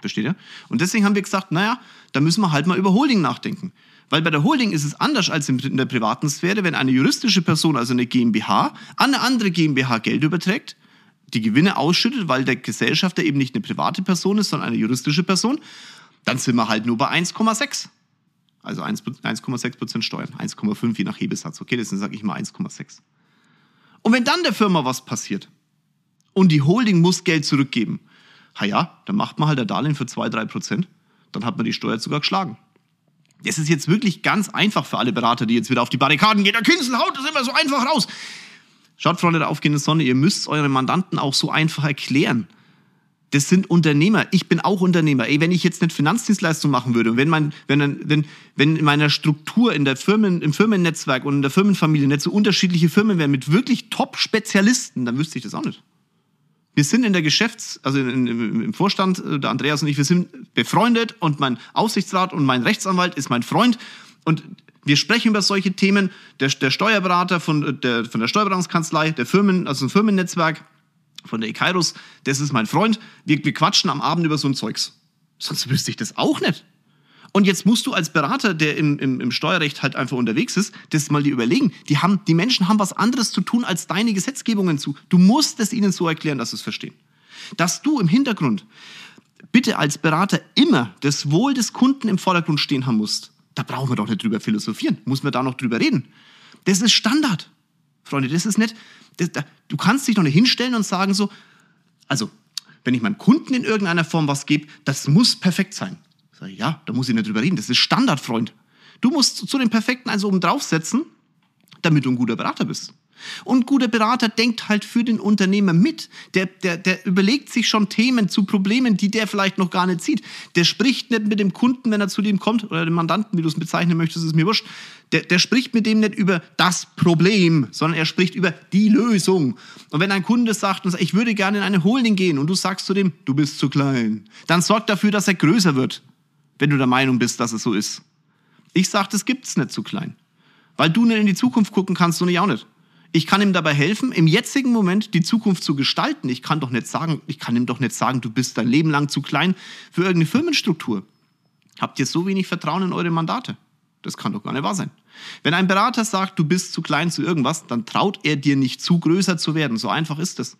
Versteht 0.00 0.24
ihr? 0.24 0.34
Und 0.68 0.80
deswegen 0.80 1.04
haben 1.04 1.14
wir 1.14 1.22
gesagt, 1.22 1.52
naja, 1.52 1.78
da 2.12 2.20
müssen 2.20 2.40
wir 2.40 2.50
halt 2.50 2.66
mal 2.66 2.78
über 2.78 2.94
Holding 2.94 3.20
nachdenken. 3.20 3.72
Weil 4.08 4.22
bei 4.22 4.30
der 4.30 4.42
Holding 4.42 4.72
ist 4.72 4.84
es 4.84 4.94
anders 4.94 5.28
als 5.28 5.48
in 5.50 5.76
der 5.76 5.84
privaten 5.84 6.30
Sphäre, 6.30 6.64
wenn 6.64 6.74
eine 6.74 6.90
juristische 6.90 7.42
Person, 7.42 7.76
also 7.76 7.92
eine 7.92 8.06
GmbH, 8.06 8.74
an 8.96 9.14
eine 9.14 9.20
andere 9.20 9.50
GmbH 9.50 9.98
Geld 9.98 10.24
überträgt, 10.24 10.76
die 11.34 11.42
Gewinne 11.42 11.76
ausschüttet, 11.76 12.26
weil 12.26 12.44
der 12.44 12.56
Gesellschafter 12.56 13.22
eben 13.22 13.36
nicht 13.36 13.54
eine 13.54 13.62
private 13.62 14.02
Person 14.02 14.38
ist, 14.38 14.48
sondern 14.48 14.68
eine 14.68 14.78
juristische 14.78 15.22
Person, 15.22 15.60
dann 16.24 16.38
sind 16.38 16.56
wir 16.56 16.68
halt 16.68 16.86
nur 16.86 16.96
bei 16.96 17.10
1,6. 17.10 17.88
Also 18.62 18.82
1,6 18.82 19.76
Prozent 19.76 20.04
Steuern, 20.04 20.30
1,5 20.38 20.96
je 20.96 21.04
nach 21.04 21.18
Hebesatz. 21.18 21.60
Okay, 21.60 21.76
deswegen 21.76 22.00
sage 22.00 22.14
ich 22.14 22.22
mal 22.22 22.38
1,6. 22.40 23.00
Und 24.02 24.12
wenn 24.12 24.24
dann 24.24 24.42
der 24.42 24.52
Firma 24.52 24.84
was 24.84 25.04
passiert 25.04 25.48
und 26.32 26.50
die 26.50 26.62
Holding 26.62 27.00
muss 27.00 27.24
Geld 27.24 27.44
zurückgeben, 27.44 28.00
ha 28.54 28.64
ja, 28.64 28.98
dann 29.06 29.16
macht 29.16 29.38
man 29.38 29.48
halt 29.48 29.58
ein 29.58 29.66
Darlehen 29.66 29.94
für 29.94 30.06
2, 30.06 30.28
3 30.28 30.44
Prozent, 30.46 30.88
dann 31.32 31.44
hat 31.44 31.56
man 31.56 31.64
die 31.64 31.72
Steuer 31.72 31.98
sogar 31.98 32.20
geschlagen. 32.20 32.56
Das 33.44 33.58
ist 33.58 33.68
jetzt 33.68 33.88
wirklich 33.88 34.22
ganz 34.22 34.48
einfach 34.48 34.86
für 34.86 34.98
alle 34.98 35.12
Berater, 35.12 35.46
die 35.46 35.54
jetzt 35.54 35.70
wieder 35.70 35.82
auf 35.82 35.88
die 35.88 35.96
Barrikaden 35.96 36.44
gehen. 36.44 36.52
Der 36.52 36.62
Kinsel 36.62 36.96
haut 36.96 37.16
das 37.16 37.28
immer 37.28 37.42
so 37.42 37.52
einfach 37.52 37.84
raus. 37.86 38.06
Schaut, 38.96 39.20
Freunde 39.20 39.40
der 39.40 39.48
aufgehenden 39.48 39.80
Sonne, 39.80 40.04
ihr 40.04 40.14
müsst 40.14 40.46
euren 40.46 40.70
Mandanten 40.70 41.18
auch 41.18 41.34
so 41.34 41.50
einfach 41.50 41.82
erklären. 41.82 42.46
Das 43.32 43.48
sind 43.48 43.68
Unternehmer. 43.70 44.26
Ich 44.30 44.46
bin 44.48 44.60
auch 44.60 44.82
Unternehmer. 44.82 45.26
Ey, 45.26 45.40
wenn 45.40 45.52
ich 45.52 45.64
jetzt 45.64 45.80
nicht 45.80 45.94
Finanzdienstleistung 45.94 46.70
machen 46.70 46.94
würde 46.94 47.12
und 47.12 47.16
wenn, 47.16 47.30
mein, 47.30 47.54
wenn, 47.66 48.08
wenn, 48.08 48.26
wenn 48.56 48.76
in 48.76 48.84
meiner 48.84 49.08
Struktur, 49.08 49.74
in 49.74 49.86
der 49.86 49.96
Firmen, 49.96 50.42
im 50.42 50.52
Firmennetzwerk 50.52 51.24
und 51.24 51.36
in 51.36 51.42
der 51.42 51.50
Firmenfamilie 51.50 52.06
nicht 52.06 52.20
so 52.20 52.30
unterschiedliche 52.30 52.90
Firmen 52.90 53.18
wären 53.18 53.30
mit 53.30 53.50
wirklich 53.50 53.88
Top-Spezialisten, 53.88 55.06
dann 55.06 55.16
wüsste 55.16 55.38
ich 55.38 55.44
das 55.44 55.54
auch 55.54 55.64
nicht. 55.64 55.82
Wir 56.74 56.84
sind 56.84 57.04
in 57.04 57.14
der 57.14 57.22
Geschäfts-, 57.22 57.80
also 57.82 57.98
in, 57.98 58.26
im, 58.26 58.60
im 58.60 58.74
Vorstand, 58.74 59.18
äh, 59.24 59.38
der 59.38 59.50
Andreas 59.50 59.80
und 59.82 59.88
ich, 59.88 59.96
wir 59.96 60.04
sind 60.04 60.52
befreundet 60.52 61.16
und 61.20 61.40
mein 61.40 61.58
Aufsichtsrat 61.72 62.34
und 62.34 62.44
mein 62.44 62.62
Rechtsanwalt 62.62 63.14
ist 63.14 63.30
mein 63.30 63.42
Freund 63.42 63.78
und 64.24 64.42
wir 64.84 64.96
sprechen 64.96 65.28
über 65.28 65.42
solche 65.42 65.72
Themen. 65.72 66.10
Der, 66.40 66.48
der 66.48 66.70
Steuerberater 66.70 67.40
von 67.40 67.66
äh, 67.66 67.72
der, 67.72 68.04
von 68.04 68.20
der 68.20 68.28
Steuerberatungskanzlei, 68.28 69.12
der 69.12 69.24
Firmen, 69.24 69.66
also 69.66 69.86
ein 69.86 69.90
Firmennetzwerk 69.90 70.64
von 71.24 71.40
der 71.40 71.50
Ekairus, 71.50 71.94
das 72.24 72.40
ist 72.40 72.52
mein 72.52 72.66
Freund. 72.66 72.98
Wir, 73.24 73.44
wir 73.44 73.54
quatschen 73.54 73.90
am 73.90 74.00
Abend 74.00 74.26
über 74.26 74.38
so 74.38 74.48
ein 74.48 74.54
Zeugs. 74.54 74.98
Sonst 75.38 75.68
wüsste 75.68 75.90
ich 75.90 75.96
das 75.96 76.16
auch 76.16 76.40
nicht. 76.40 76.64
Und 77.32 77.46
jetzt 77.46 77.64
musst 77.64 77.86
du 77.86 77.94
als 77.94 78.12
Berater, 78.12 78.52
der 78.52 78.76
im, 78.76 78.98
im, 78.98 79.20
im 79.20 79.30
Steuerrecht 79.30 79.82
halt 79.82 79.96
einfach 79.96 80.16
unterwegs 80.16 80.56
ist, 80.56 80.74
das 80.90 81.10
mal 81.10 81.22
dir 81.22 81.32
überlegen. 81.32 81.72
Die, 81.88 81.98
haben, 81.98 82.20
die 82.26 82.34
Menschen 82.34 82.68
haben 82.68 82.78
was 82.78 82.92
anderes 82.92 83.30
zu 83.30 83.40
tun, 83.40 83.64
als 83.64 83.86
deine 83.86 84.12
Gesetzgebungen 84.12 84.78
zu. 84.78 84.94
Du 85.08 85.16
musst 85.16 85.58
es 85.58 85.72
ihnen 85.72 85.92
so 85.92 86.06
erklären, 86.06 86.38
dass 86.38 86.50
sie 86.50 86.56
es 86.56 86.62
verstehen. 86.62 86.94
Dass 87.56 87.80
du 87.80 87.98
im 87.98 88.08
Hintergrund 88.08 88.66
bitte 89.50 89.78
als 89.78 89.96
Berater 89.98 90.40
immer 90.54 90.94
das 91.00 91.30
Wohl 91.30 91.54
des 91.54 91.72
Kunden 91.72 92.08
im 92.08 92.18
Vordergrund 92.18 92.60
stehen 92.60 92.86
haben 92.86 92.98
musst. 92.98 93.32
Da 93.54 93.62
brauchen 93.62 93.90
wir 93.90 93.96
doch 93.96 94.08
nicht 94.08 94.22
drüber 94.22 94.40
philosophieren. 94.40 94.98
Muss 95.04 95.22
man 95.22 95.32
da 95.32 95.42
noch 95.42 95.54
drüber 95.54 95.80
reden? 95.80 96.08
Das 96.64 96.80
ist 96.80 96.92
Standard. 96.92 97.50
Freunde, 98.04 98.28
das 98.28 98.46
ist 98.46 98.58
nicht, 98.58 98.74
das, 99.16 99.32
da, 99.32 99.44
du 99.68 99.76
kannst 99.76 100.08
dich 100.08 100.14
doch 100.14 100.22
nicht 100.22 100.34
hinstellen 100.34 100.74
und 100.74 100.84
sagen 100.84 101.14
so, 101.14 101.30
also, 102.08 102.30
wenn 102.84 102.94
ich 102.94 103.02
meinem 103.02 103.18
Kunden 103.18 103.54
in 103.54 103.64
irgendeiner 103.64 104.04
Form 104.04 104.28
was 104.28 104.46
gebe, 104.46 104.66
das 104.84 105.08
muss 105.08 105.36
perfekt 105.36 105.74
sein. 105.74 105.98
Sag 106.32 106.50
ich, 106.50 106.58
ja, 106.58 106.82
da 106.86 106.92
muss 106.92 107.08
ich 107.08 107.14
nicht 107.14 107.26
drüber 107.26 107.42
reden. 107.42 107.56
Das 107.56 107.70
ist 107.70 107.78
Standard, 107.78 108.20
Freund. 108.20 108.52
Du 109.00 109.10
musst 109.10 109.48
zu 109.48 109.58
den 109.58 109.70
Perfekten 109.70 110.10
eins 110.10 110.24
oben 110.24 110.40
draufsetzen, 110.40 111.04
damit 111.82 112.04
du 112.04 112.10
ein 112.10 112.16
guter 112.16 112.36
Berater 112.36 112.64
bist. 112.64 112.92
Und 113.44 113.66
guter 113.66 113.88
Berater 113.88 114.28
denkt 114.28 114.68
halt 114.68 114.84
für 114.84 115.04
den 115.04 115.20
Unternehmer 115.20 115.72
mit. 115.72 116.08
Der, 116.34 116.46
der, 116.46 116.76
der 116.76 117.06
überlegt 117.06 117.50
sich 117.50 117.68
schon 117.68 117.88
Themen 117.88 118.28
zu 118.28 118.44
Problemen, 118.44 118.96
die 118.96 119.10
der 119.10 119.26
vielleicht 119.26 119.58
noch 119.58 119.70
gar 119.70 119.86
nicht 119.86 120.00
sieht. 120.00 120.22
Der 120.56 120.64
spricht 120.64 121.10
nicht 121.10 121.26
mit 121.26 121.38
dem 121.38 121.52
Kunden, 121.52 121.90
wenn 121.90 122.00
er 122.00 122.08
zu 122.08 122.22
dem 122.22 122.38
kommt, 122.38 122.64
oder 122.64 122.84
dem 122.84 122.94
Mandanten, 122.94 123.38
wie 123.38 123.42
du 123.42 123.48
es 123.48 123.54
bezeichnen 123.54 123.96
möchtest, 123.96 124.24
ist 124.24 124.34
mir 124.34 124.46
wurscht. 124.46 124.64
Der, 125.12 125.22
der 125.22 125.38
spricht 125.38 125.74
mit 125.74 125.86
dem 125.86 126.00
nicht 126.00 126.14
über 126.14 126.42
das 126.56 126.86
Problem, 126.96 127.68
sondern 127.70 127.98
er 127.98 128.06
spricht 128.06 128.34
über 128.34 128.50
die 128.72 128.88
Lösung. 128.88 129.56
Und 129.90 130.00
wenn 130.00 130.10
ein 130.10 130.22
Kunde 130.22 130.54
sagt, 130.54 130.86
ich 130.98 131.14
würde 131.14 131.34
gerne 131.34 131.58
in 131.58 131.64
eine 131.64 131.84
Holding 131.84 132.16
gehen 132.16 132.38
und 132.38 132.48
du 132.48 132.54
sagst 132.54 132.86
zu 132.86 132.94
dem, 132.94 133.12
du 133.24 133.34
bist 133.34 133.58
zu 133.58 133.68
klein, 133.68 134.24
dann 134.46 134.62
sorg 134.62 134.86
dafür, 134.86 135.10
dass 135.10 135.28
er 135.28 135.34
größer 135.34 135.74
wird 135.74 136.02
wenn 136.62 136.70
du 136.70 136.78
der 136.78 136.86
Meinung 136.86 137.18
bist, 137.18 137.40
dass 137.40 137.52
es 137.52 137.64
so 137.64 137.72
ist. 137.72 138.02
Ich 138.72 138.88
sage, 138.88 139.08
das 139.10 139.24
gibt 139.24 139.46
es 139.46 139.56
nicht 139.56 139.72
zu 139.72 139.82
klein. 139.82 140.14
Weil 140.76 140.90
du 140.90 141.04
nicht 141.04 141.18
in 141.18 141.26
die 141.26 141.34
Zukunft 141.34 141.72
gucken 141.72 141.96
kannst 141.96 142.22
und 142.22 142.28
ich 142.28 142.38
auch 142.38 142.46
nicht. 142.46 142.68
Ich 143.14 143.26
kann 143.26 143.42
ihm 143.42 143.52
dabei 143.52 143.74
helfen, 143.74 144.10
im 144.10 144.26
jetzigen 144.26 144.72
Moment 144.72 145.12
die 145.12 145.20
Zukunft 145.20 145.62
zu 145.62 145.76
gestalten. 145.76 146.30
Ich 146.30 146.42
kann 146.42 146.60
doch 146.60 146.70
nicht 146.70 146.86
sagen, 146.86 147.20
ich 147.26 147.38
kann 147.38 147.54
ihm 147.56 147.66
doch 147.66 147.78
nicht 147.78 147.94
sagen, 147.94 148.22
du 148.22 148.30
bist 148.30 148.56
dein 148.56 148.68
Leben 148.68 148.90
lang 148.90 149.08
zu 149.08 149.20
klein 149.20 149.54
für 149.90 150.02
irgendeine 150.02 150.26
Firmenstruktur. 150.26 151.02
Habt 151.78 151.98
ihr 151.98 152.06
so 152.06 152.26
wenig 152.26 152.46
Vertrauen 152.46 152.82
in 152.82 152.92
eure 152.92 153.10
Mandate? 153.10 153.58
Das 154.00 154.16
kann 154.16 154.32
doch 154.32 154.42
gar 154.42 154.52
nicht 154.52 154.62
wahr 154.62 154.74
sein. 154.74 154.90
Wenn 155.42 155.52
ein 155.52 155.68
Berater 155.68 156.04
sagt, 156.04 156.38
du 156.38 156.44
bist 156.44 156.72
zu 156.72 156.80
klein 156.80 157.10
zu 157.10 157.22
irgendwas, 157.22 157.66
dann 157.66 157.84
traut 157.84 158.18
er 158.24 158.36
dir 158.36 158.56
nicht 158.56 158.80
zu, 158.80 158.98
größer 158.98 159.36
zu 159.36 159.54
werden. 159.54 159.76
So 159.76 159.90
einfach 159.90 160.18
ist 160.18 160.40
es. 160.40 160.56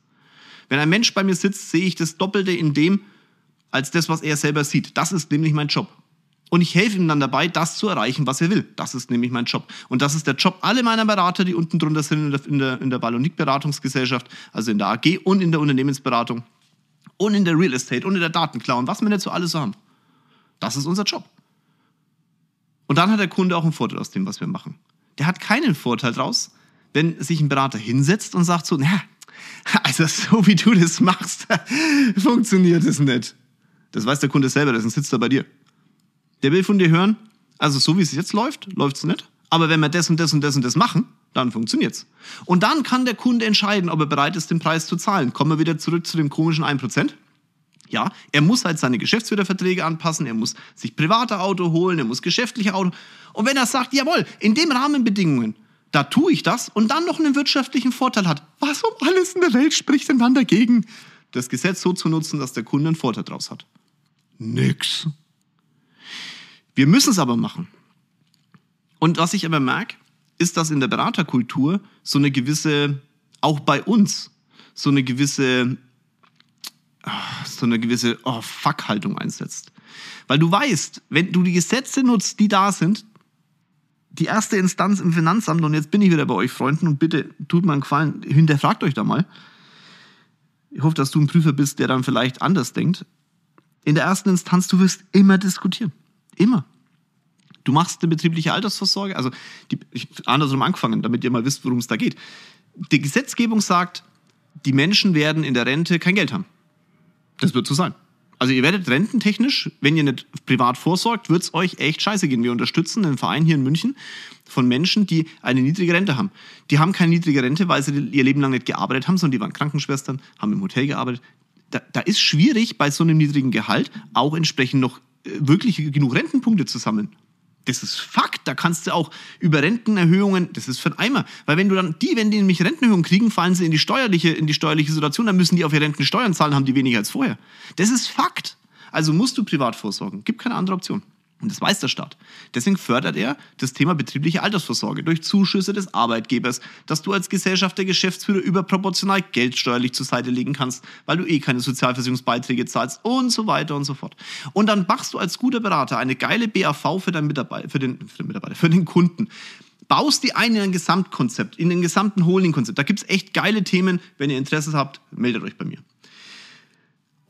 Wenn 0.68 0.79
ein 0.79 0.90
Mensch 0.90 1.14
bei 1.14 1.24
mir 1.24 1.35
sitzt, 1.35 1.70
sehe 1.70 1.85
ich 1.85 1.94
das 1.94 2.18
Doppelte 2.18 2.53
in 2.53 2.74
dem, 2.74 3.00
als 3.70 3.90
das, 3.90 4.09
was 4.11 4.20
er 4.20 4.37
selber 4.37 4.64
sieht. 4.64 4.96
Das 4.96 5.12
ist 5.12 5.31
nämlich 5.31 5.55
mein 5.55 5.68
Job. 5.68 5.88
Und 6.52 6.60
ich 6.60 6.74
helfe 6.74 6.98
ihm 6.98 7.08
dann 7.08 7.18
dabei, 7.18 7.48
das 7.48 7.78
zu 7.78 7.88
erreichen, 7.88 8.26
was 8.26 8.42
er 8.42 8.50
will. 8.50 8.68
Das 8.76 8.94
ist 8.94 9.10
nämlich 9.10 9.30
mein 9.30 9.46
Job. 9.46 9.72
Und 9.88 10.02
das 10.02 10.14
ist 10.14 10.26
der 10.26 10.34
Job 10.34 10.58
aller 10.60 10.82
meiner 10.82 11.06
Berater, 11.06 11.44
die 11.44 11.54
unten 11.54 11.78
drunter 11.78 12.02
sind 12.02 12.34
in 12.46 12.58
der, 12.58 12.78
in 12.82 12.90
der, 12.90 12.98
Ballonik-Beratungsgesellschaft, 12.98 14.28
also 14.52 14.70
in 14.70 14.76
der 14.76 14.88
AG 14.88 15.20
und 15.24 15.40
in 15.40 15.50
der 15.50 15.62
Unternehmensberatung 15.62 16.42
und 17.16 17.32
in 17.32 17.46
der 17.46 17.58
Real 17.58 17.72
Estate 17.72 18.06
und 18.06 18.16
in 18.16 18.20
der 18.20 18.28
Datenklau 18.28 18.78
und 18.78 18.86
was 18.86 19.00
wir 19.00 19.18
so 19.18 19.30
alles 19.30 19.54
haben. 19.54 19.72
Das 20.60 20.76
ist 20.76 20.84
unser 20.84 21.04
Job. 21.04 21.24
Und 22.86 22.98
dann 22.98 23.10
hat 23.10 23.18
der 23.18 23.28
Kunde 23.28 23.56
auch 23.56 23.62
einen 23.62 23.72
Vorteil 23.72 23.98
aus 23.98 24.10
dem, 24.10 24.26
was 24.26 24.38
wir 24.40 24.46
machen. 24.46 24.74
Der 25.16 25.24
hat 25.24 25.40
keinen 25.40 25.74
Vorteil 25.74 26.12
draus, 26.12 26.50
wenn 26.92 27.18
sich 27.18 27.40
ein 27.40 27.48
Berater 27.48 27.78
hinsetzt 27.78 28.34
und 28.34 28.44
sagt 28.44 28.66
so, 28.66 28.76
naja, 28.76 29.00
also 29.84 30.04
so 30.04 30.46
wie 30.46 30.56
du 30.56 30.74
das 30.74 31.00
machst, 31.00 31.46
funktioniert 32.18 32.84
es 32.84 32.98
nicht. 32.98 33.36
Das 33.92 34.04
weiß 34.04 34.20
der 34.20 34.28
Kunde 34.28 34.50
selber, 34.50 34.72
deswegen 34.72 34.90
sitzt 34.90 35.14
er 35.14 35.18
bei 35.18 35.30
dir. 35.30 35.46
Der 36.42 36.52
will 36.52 36.64
von 36.64 36.78
dir 36.78 36.90
hören, 36.90 37.16
also 37.59 37.78
so 37.78 37.96
wie 37.96 38.02
es 38.02 38.12
jetzt 38.12 38.33
läuft, 38.33 38.72
läuft 38.74 38.96
es 38.96 39.05
nicht. 39.05 39.28
Aber 39.50 39.68
wenn 39.68 39.81
wir 39.81 39.88
das 39.88 40.11
und 40.11 40.18
das 40.18 40.33
und 40.33 40.40
das 40.40 40.57
und 40.57 40.64
das 40.64 40.76
machen, 40.76 41.07
dann 41.33 41.52
funktioniert's. 41.52 42.07
Und 42.44 42.62
dann 42.62 42.83
kann 42.83 43.05
der 43.05 43.14
Kunde 43.14 43.46
entscheiden, 43.46 43.90
ob 43.90 44.00
er 44.00 44.07
bereit 44.07 44.37
ist, 44.37 44.50
den 44.50 44.59
Preis 44.59 44.87
zu 44.87 44.96
zahlen. 44.96 45.33
Kommen 45.33 45.50
wir 45.50 45.59
wieder 45.59 45.78
zurück 45.78 46.07
zu 46.07 46.16
dem 46.16 46.28
komischen 46.28 46.64
1%. 46.64 47.11
Ja, 47.88 48.11
er 48.33 48.40
muss 48.40 48.64
halt 48.64 48.78
seine 48.78 48.96
Geschäftsführerverträge 48.96 49.85
anpassen, 49.85 50.26
er 50.26 50.33
muss 50.33 50.55
sich 50.74 50.96
private 50.96 51.40
Auto 51.40 51.72
holen, 51.72 51.98
er 51.98 52.07
muss 52.07 52.22
geschäftliche 52.22 52.74
Auto. 52.74 52.90
Und 53.35 53.46
wenn 53.46 53.57
er 53.57 53.66
sagt, 53.66 53.92
jawohl, 53.92 54.24
in 54.40 54.55
den 54.55 54.72
Rahmenbedingungen, 54.72 55.55
da 55.90 56.05
tue 56.05 56.33
ich 56.33 56.42
das 56.42 56.70
und 56.70 56.90
dann 56.90 57.05
noch 57.05 57.20
einen 57.20 57.35
wirtschaftlichen 57.35 57.92
Vorteil 57.92 58.26
hat, 58.26 58.42
was 58.61 58.83
um 58.83 59.07
alles 59.07 59.35
in 59.35 59.42
der 59.42 59.52
Welt 59.52 59.74
spricht 59.74 60.09
denn 60.09 60.18
dann 60.18 60.35
dagegen, 60.35 60.87
das 61.33 61.50
Gesetz 61.50 61.83
so 61.83 61.92
zu 61.92 62.09
nutzen, 62.09 62.40
dass 62.40 62.55
der 62.55 62.62
Kunde 62.62 62.88
einen 62.88 62.96
Vorteil 62.96 63.24
draus 63.24 63.50
hat? 63.50 63.66
Nix. 64.38 65.07
Wir 66.74 66.87
müssen 66.87 67.11
es 67.11 67.18
aber 67.18 67.37
machen. 67.37 67.68
Und 68.98 69.18
was 69.18 69.35
ich 69.35 69.44
aber 69.44 69.61
merke, 69.61 69.96
ist, 70.38 70.56
dass 70.56 70.70
in 70.70 70.80
der 70.80 70.88
Beraterkultur 70.88 71.80
so 72.02 72.18
eine 72.18 72.30
gewisse, 72.30 73.00
auch 73.40 73.61
bei 73.61 73.82
uns, 73.82 74.30
so 74.74 74.90
eine 74.90 75.02
gewisse, 75.02 75.76
so 77.44 77.66
eine 77.66 77.78
gewisse 77.78 78.18
oh, 78.24 78.40
Fuck-Haltung 78.40 79.18
einsetzt. 79.18 79.72
Weil 80.28 80.38
du 80.38 80.50
weißt, 80.50 81.02
wenn 81.11 81.32
du 81.32 81.42
die 81.42 81.52
Gesetze 81.52 82.02
nutzt, 82.02 82.40
die 82.40 82.48
da 82.48 82.72
sind, 82.72 83.04
die 84.11 84.26
erste 84.26 84.56
Instanz 84.56 85.00
im 85.00 85.12
Finanzamt, 85.12 85.62
und 85.62 85.74
jetzt 85.74 85.90
bin 85.90 86.02
ich 86.02 86.11
wieder 86.11 86.26
bei 86.26 86.35
euch, 86.35 86.50
Freunden, 86.50 86.87
und 86.87 86.98
bitte 86.98 87.30
tut 87.48 87.64
mir 87.64 87.72
einen 87.72 87.80
Gefallen, 87.80 88.22
hinterfragt 88.22 88.85
euch 88.85 88.94
da 88.94 89.04
mal. 89.04 89.26
Ich 90.70 90.82
hoffe, 90.82 90.94
dass 90.94 91.11
du 91.11 91.20
ein 91.20 91.26
Prüfer 91.26 91.52
bist, 91.52 91.78
der 91.78 91.88
dann 91.88 92.04
vielleicht 92.04 92.40
anders 92.40 92.72
denkt 92.72 93.04
in 93.85 93.94
der 93.94 94.04
ersten 94.04 94.30
Instanz, 94.30 94.68
du 94.68 94.78
wirst 94.78 95.04
immer 95.12 95.38
diskutieren. 95.38 95.92
Immer. 96.37 96.64
Du 97.64 97.73
machst 97.73 98.03
eine 98.03 98.11
betriebliche 98.11 98.53
Altersvorsorge, 98.53 99.16
also 99.16 99.31
die, 99.71 99.79
ich, 99.92 100.09
andersrum 100.27 100.62
angefangen, 100.62 101.03
damit 101.03 101.23
ihr 101.23 101.31
mal 101.31 101.45
wisst, 101.45 101.64
worum 101.64 101.79
es 101.79 101.87
da 101.87 101.97
geht. 101.97 102.16
Die 102.90 103.01
Gesetzgebung 103.01 103.61
sagt, 103.61 104.03
die 104.64 104.73
Menschen 104.73 105.14
werden 105.14 105.45
in 105.45 105.55
der 105.55 105.66
Rente 105.66 105.99
kein 105.99 106.14
Geld 106.14 106.33
haben. 106.33 106.45
Das 107.38 107.55
wird 107.55 107.66
so 107.66 107.75
sein. 107.75 107.95
Also 108.38 108.53
ihr 108.53 108.64
werdet 108.64 108.88
rententechnisch, 108.88 109.71
wenn 109.81 109.97
ihr 109.97 110.03
nicht 110.03 110.27
privat 110.47 110.77
vorsorgt, 110.77 111.31
wird 111.31 111.42
es 111.42 111.55
euch 111.55 111.79
echt 111.79 112.03
scheiße 112.03 112.27
gehen. 112.27 112.42
Wir 112.42 112.51
unterstützen 112.51 113.05
einen 113.05 113.16
Verein 113.16 113.45
hier 113.45 113.55
in 113.55 113.62
München 113.62 113.97
von 114.45 114.66
Menschen, 114.66 115.07
die 115.07 115.29
eine 115.42 115.62
niedrige 115.62 115.95
Rente 115.95 116.16
haben. 116.16 116.33
Die 116.71 116.81
haben 116.81 116.90
keine 116.90 117.11
niedrige 117.11 117.40
Rente, 117.40 117.68
weil 117.68 117.85
sie 117.85 117.92
ihr 117.92 118.25
Leben 118.25 118.40
lang 118.40 118.51
nicht 118.51 118.66
gearbeitet 118.66 119.07
haben, 119.07 119.16
sondern 119.16 119.33
die 119.33 119.40
waren 119.40 119.53
Krankenschwestern, 119.53 120.21
haben 120.40 120.53
im 120.53 120.61
Hotel 120.61 120.88
gearbeitet 120.88 121.23
da, 121.73 121.83
da 121.92 122.01
ist 122.01 122.21
schwierig, 122.21 122.79
bei 122.79 122.90
so 122.90 123.03
einem 123.03 123.16
niedrigen 123.16 123.51
Gehalt 123.51 123.90
auch 124.14 124.35
entsprechend 124.35 124.81
noch 124.81 125.01
wirklich 125.24 125.76
genug 125.92 126.14
Rentenpunkte 126.14 126.64
zu 126.64 126.78
sammeln. 126.78 127.08
Das 127.64 127.82
ist 127.82 128.00
Fakt. 128.00 128.40
Da 128.44 128.54
kannst 128.54 128.87
du 128.87 128.94
auch 128.94 129.11
über 129.38 129.62
Rentenerhöhungen, 129.62 130.52
das 130.52 130.68
ist 130.68 130.80
für 130.80 130.90
ein 130.90 130.98
Eimer. 130.98 131.24
Weil 131.46 131.56
wenn 131.56 131.68
du 131.68 131.74
dann, 131.74 131.94
die, 132.00 132.16
wenn 132.16 132.30
die 132.30 132.38
nämlich 132.38 132.62
Rentenerhöhungen 132.62 133.04
kriegen, 133.04 133.30
fallen 133.30 133.54
sie 133.54 133.64
in 133.64 133.70
die 133.70 133.78
steuerliche, 133.78 134.30
in 134.30 134.46
die 134.46 134.54
steuerliche 134.54 134.92
Situation, 134.92 135.26
dann 135.26 135.37
müssen 135.37 135.56
die 135.56 135.64
auf 135.64 135.72
ihre 135.72 135.82
Renten 135.82 136.04
Steuern 136.04 136.35
zahlen, 136.35 136.54
haben 136.54 136.64
die 136.64 136.74
weniger 136.74 136.98
als 136.98 137.11
vorher. 137.11 137.38
Das 137.76 137.90
ist 137.90 138.08
Fakt. 138.08 138.56
Also 138.90 139.12
musst 139.12 139.38
du 139.38 139.44
privat 139.44 139.76
vorsorgen. 139.76 140.24
Gibt 140.24 140.42
keine 140.42 140.54
andere 140.54 140.74
Option. 140.74 141.02
Und 141.42 141.50
das 141.50 141.61
weiß 141.61 141.81
der 141.81 141.88
Staat. 141.88 142.16
Deswegen 142.55 142.76
fördert 142.76 143.16
er 143.16 143.37
das 143.59 143.72
Thema 143.72 143.94
betriebliche 143.94 144.44
Altersvorsorge 144.44 145.02
durch 145.02 145.24
Zuschüsse 145.24 145.72
des 145.72 145.92
Arbeitgebers, 145.92 146.61
dass 146.87 147.02
du 147.02 147.12
als 147.12 147.28
Gesellschaft 147.28 147.76
der 147.76 147.85
Geschäftsführer 147.85 148.38
überproportional 148.38 149.22
Geld 149.33 149.59
steuerlich 149.59 149.92
zur 149.92 150.07
Seite 150.07 150.31
legen 150.31 150.52
kannst, 150.52 150.85
weil 151.05 151.16
du 151.16 151.26
eh 151.26 151.40
keine 151.40 151.59
Sozialversicherungsbeiträge 151.59 152.64
zahlst 152.66 153.00
und 153.02 153.31
so 153.31 153.48
weiter 153.48 153.74
und 153.74 153.85
so 153.85 153.94
fort. 153.94 154.14
Und 154.52 154.66
dann 154.66 154.87
machst 154.87 155.14
du 155.14 155.18
als 155.18 155.37
guter 155.38 155.59
Berater 155.59 155.98
eine 155.98 156.14
geile 156.14 156.46
BAV 156.46 157.02
für 157.02 157.11
deinen 157.11 157.26
Mitarbeiter, 157.26 157.68
für 157.68 157.81
den, 157.81 157.98
für 158.07 158.18
den 158.18 158.28
Mitarbeiter, 158.28 158.55
für 158.55 158.70
den 158.70 158.85
Kunden. 158.85 159.28
Baust 159.88 160.22
die 160.22 160.37
ein 160.37 160.55
in 160.55 160.62
ein 160.62 160.72
Gesamtkonzept, 160.72 161.57
in 161.57 161.68
den 161.68 161.83
gesamten 161.83 162.24
Holding-Konzept. 162.24 162.78
Da 162.78 162.85
gibt's 162.85 163.05
echt 163.09 163.35
geile 163.35 163.64
Themen. 163.64 164.00
Wenn 164.16 164.31
ihr 164.31 164.38
Interesse 164.38 164.72
habt, 164.74 165.00
meldet 165.11 165.42
euch 165.42 165.57
bei 165.59 165.64
mir. 165.64 165.78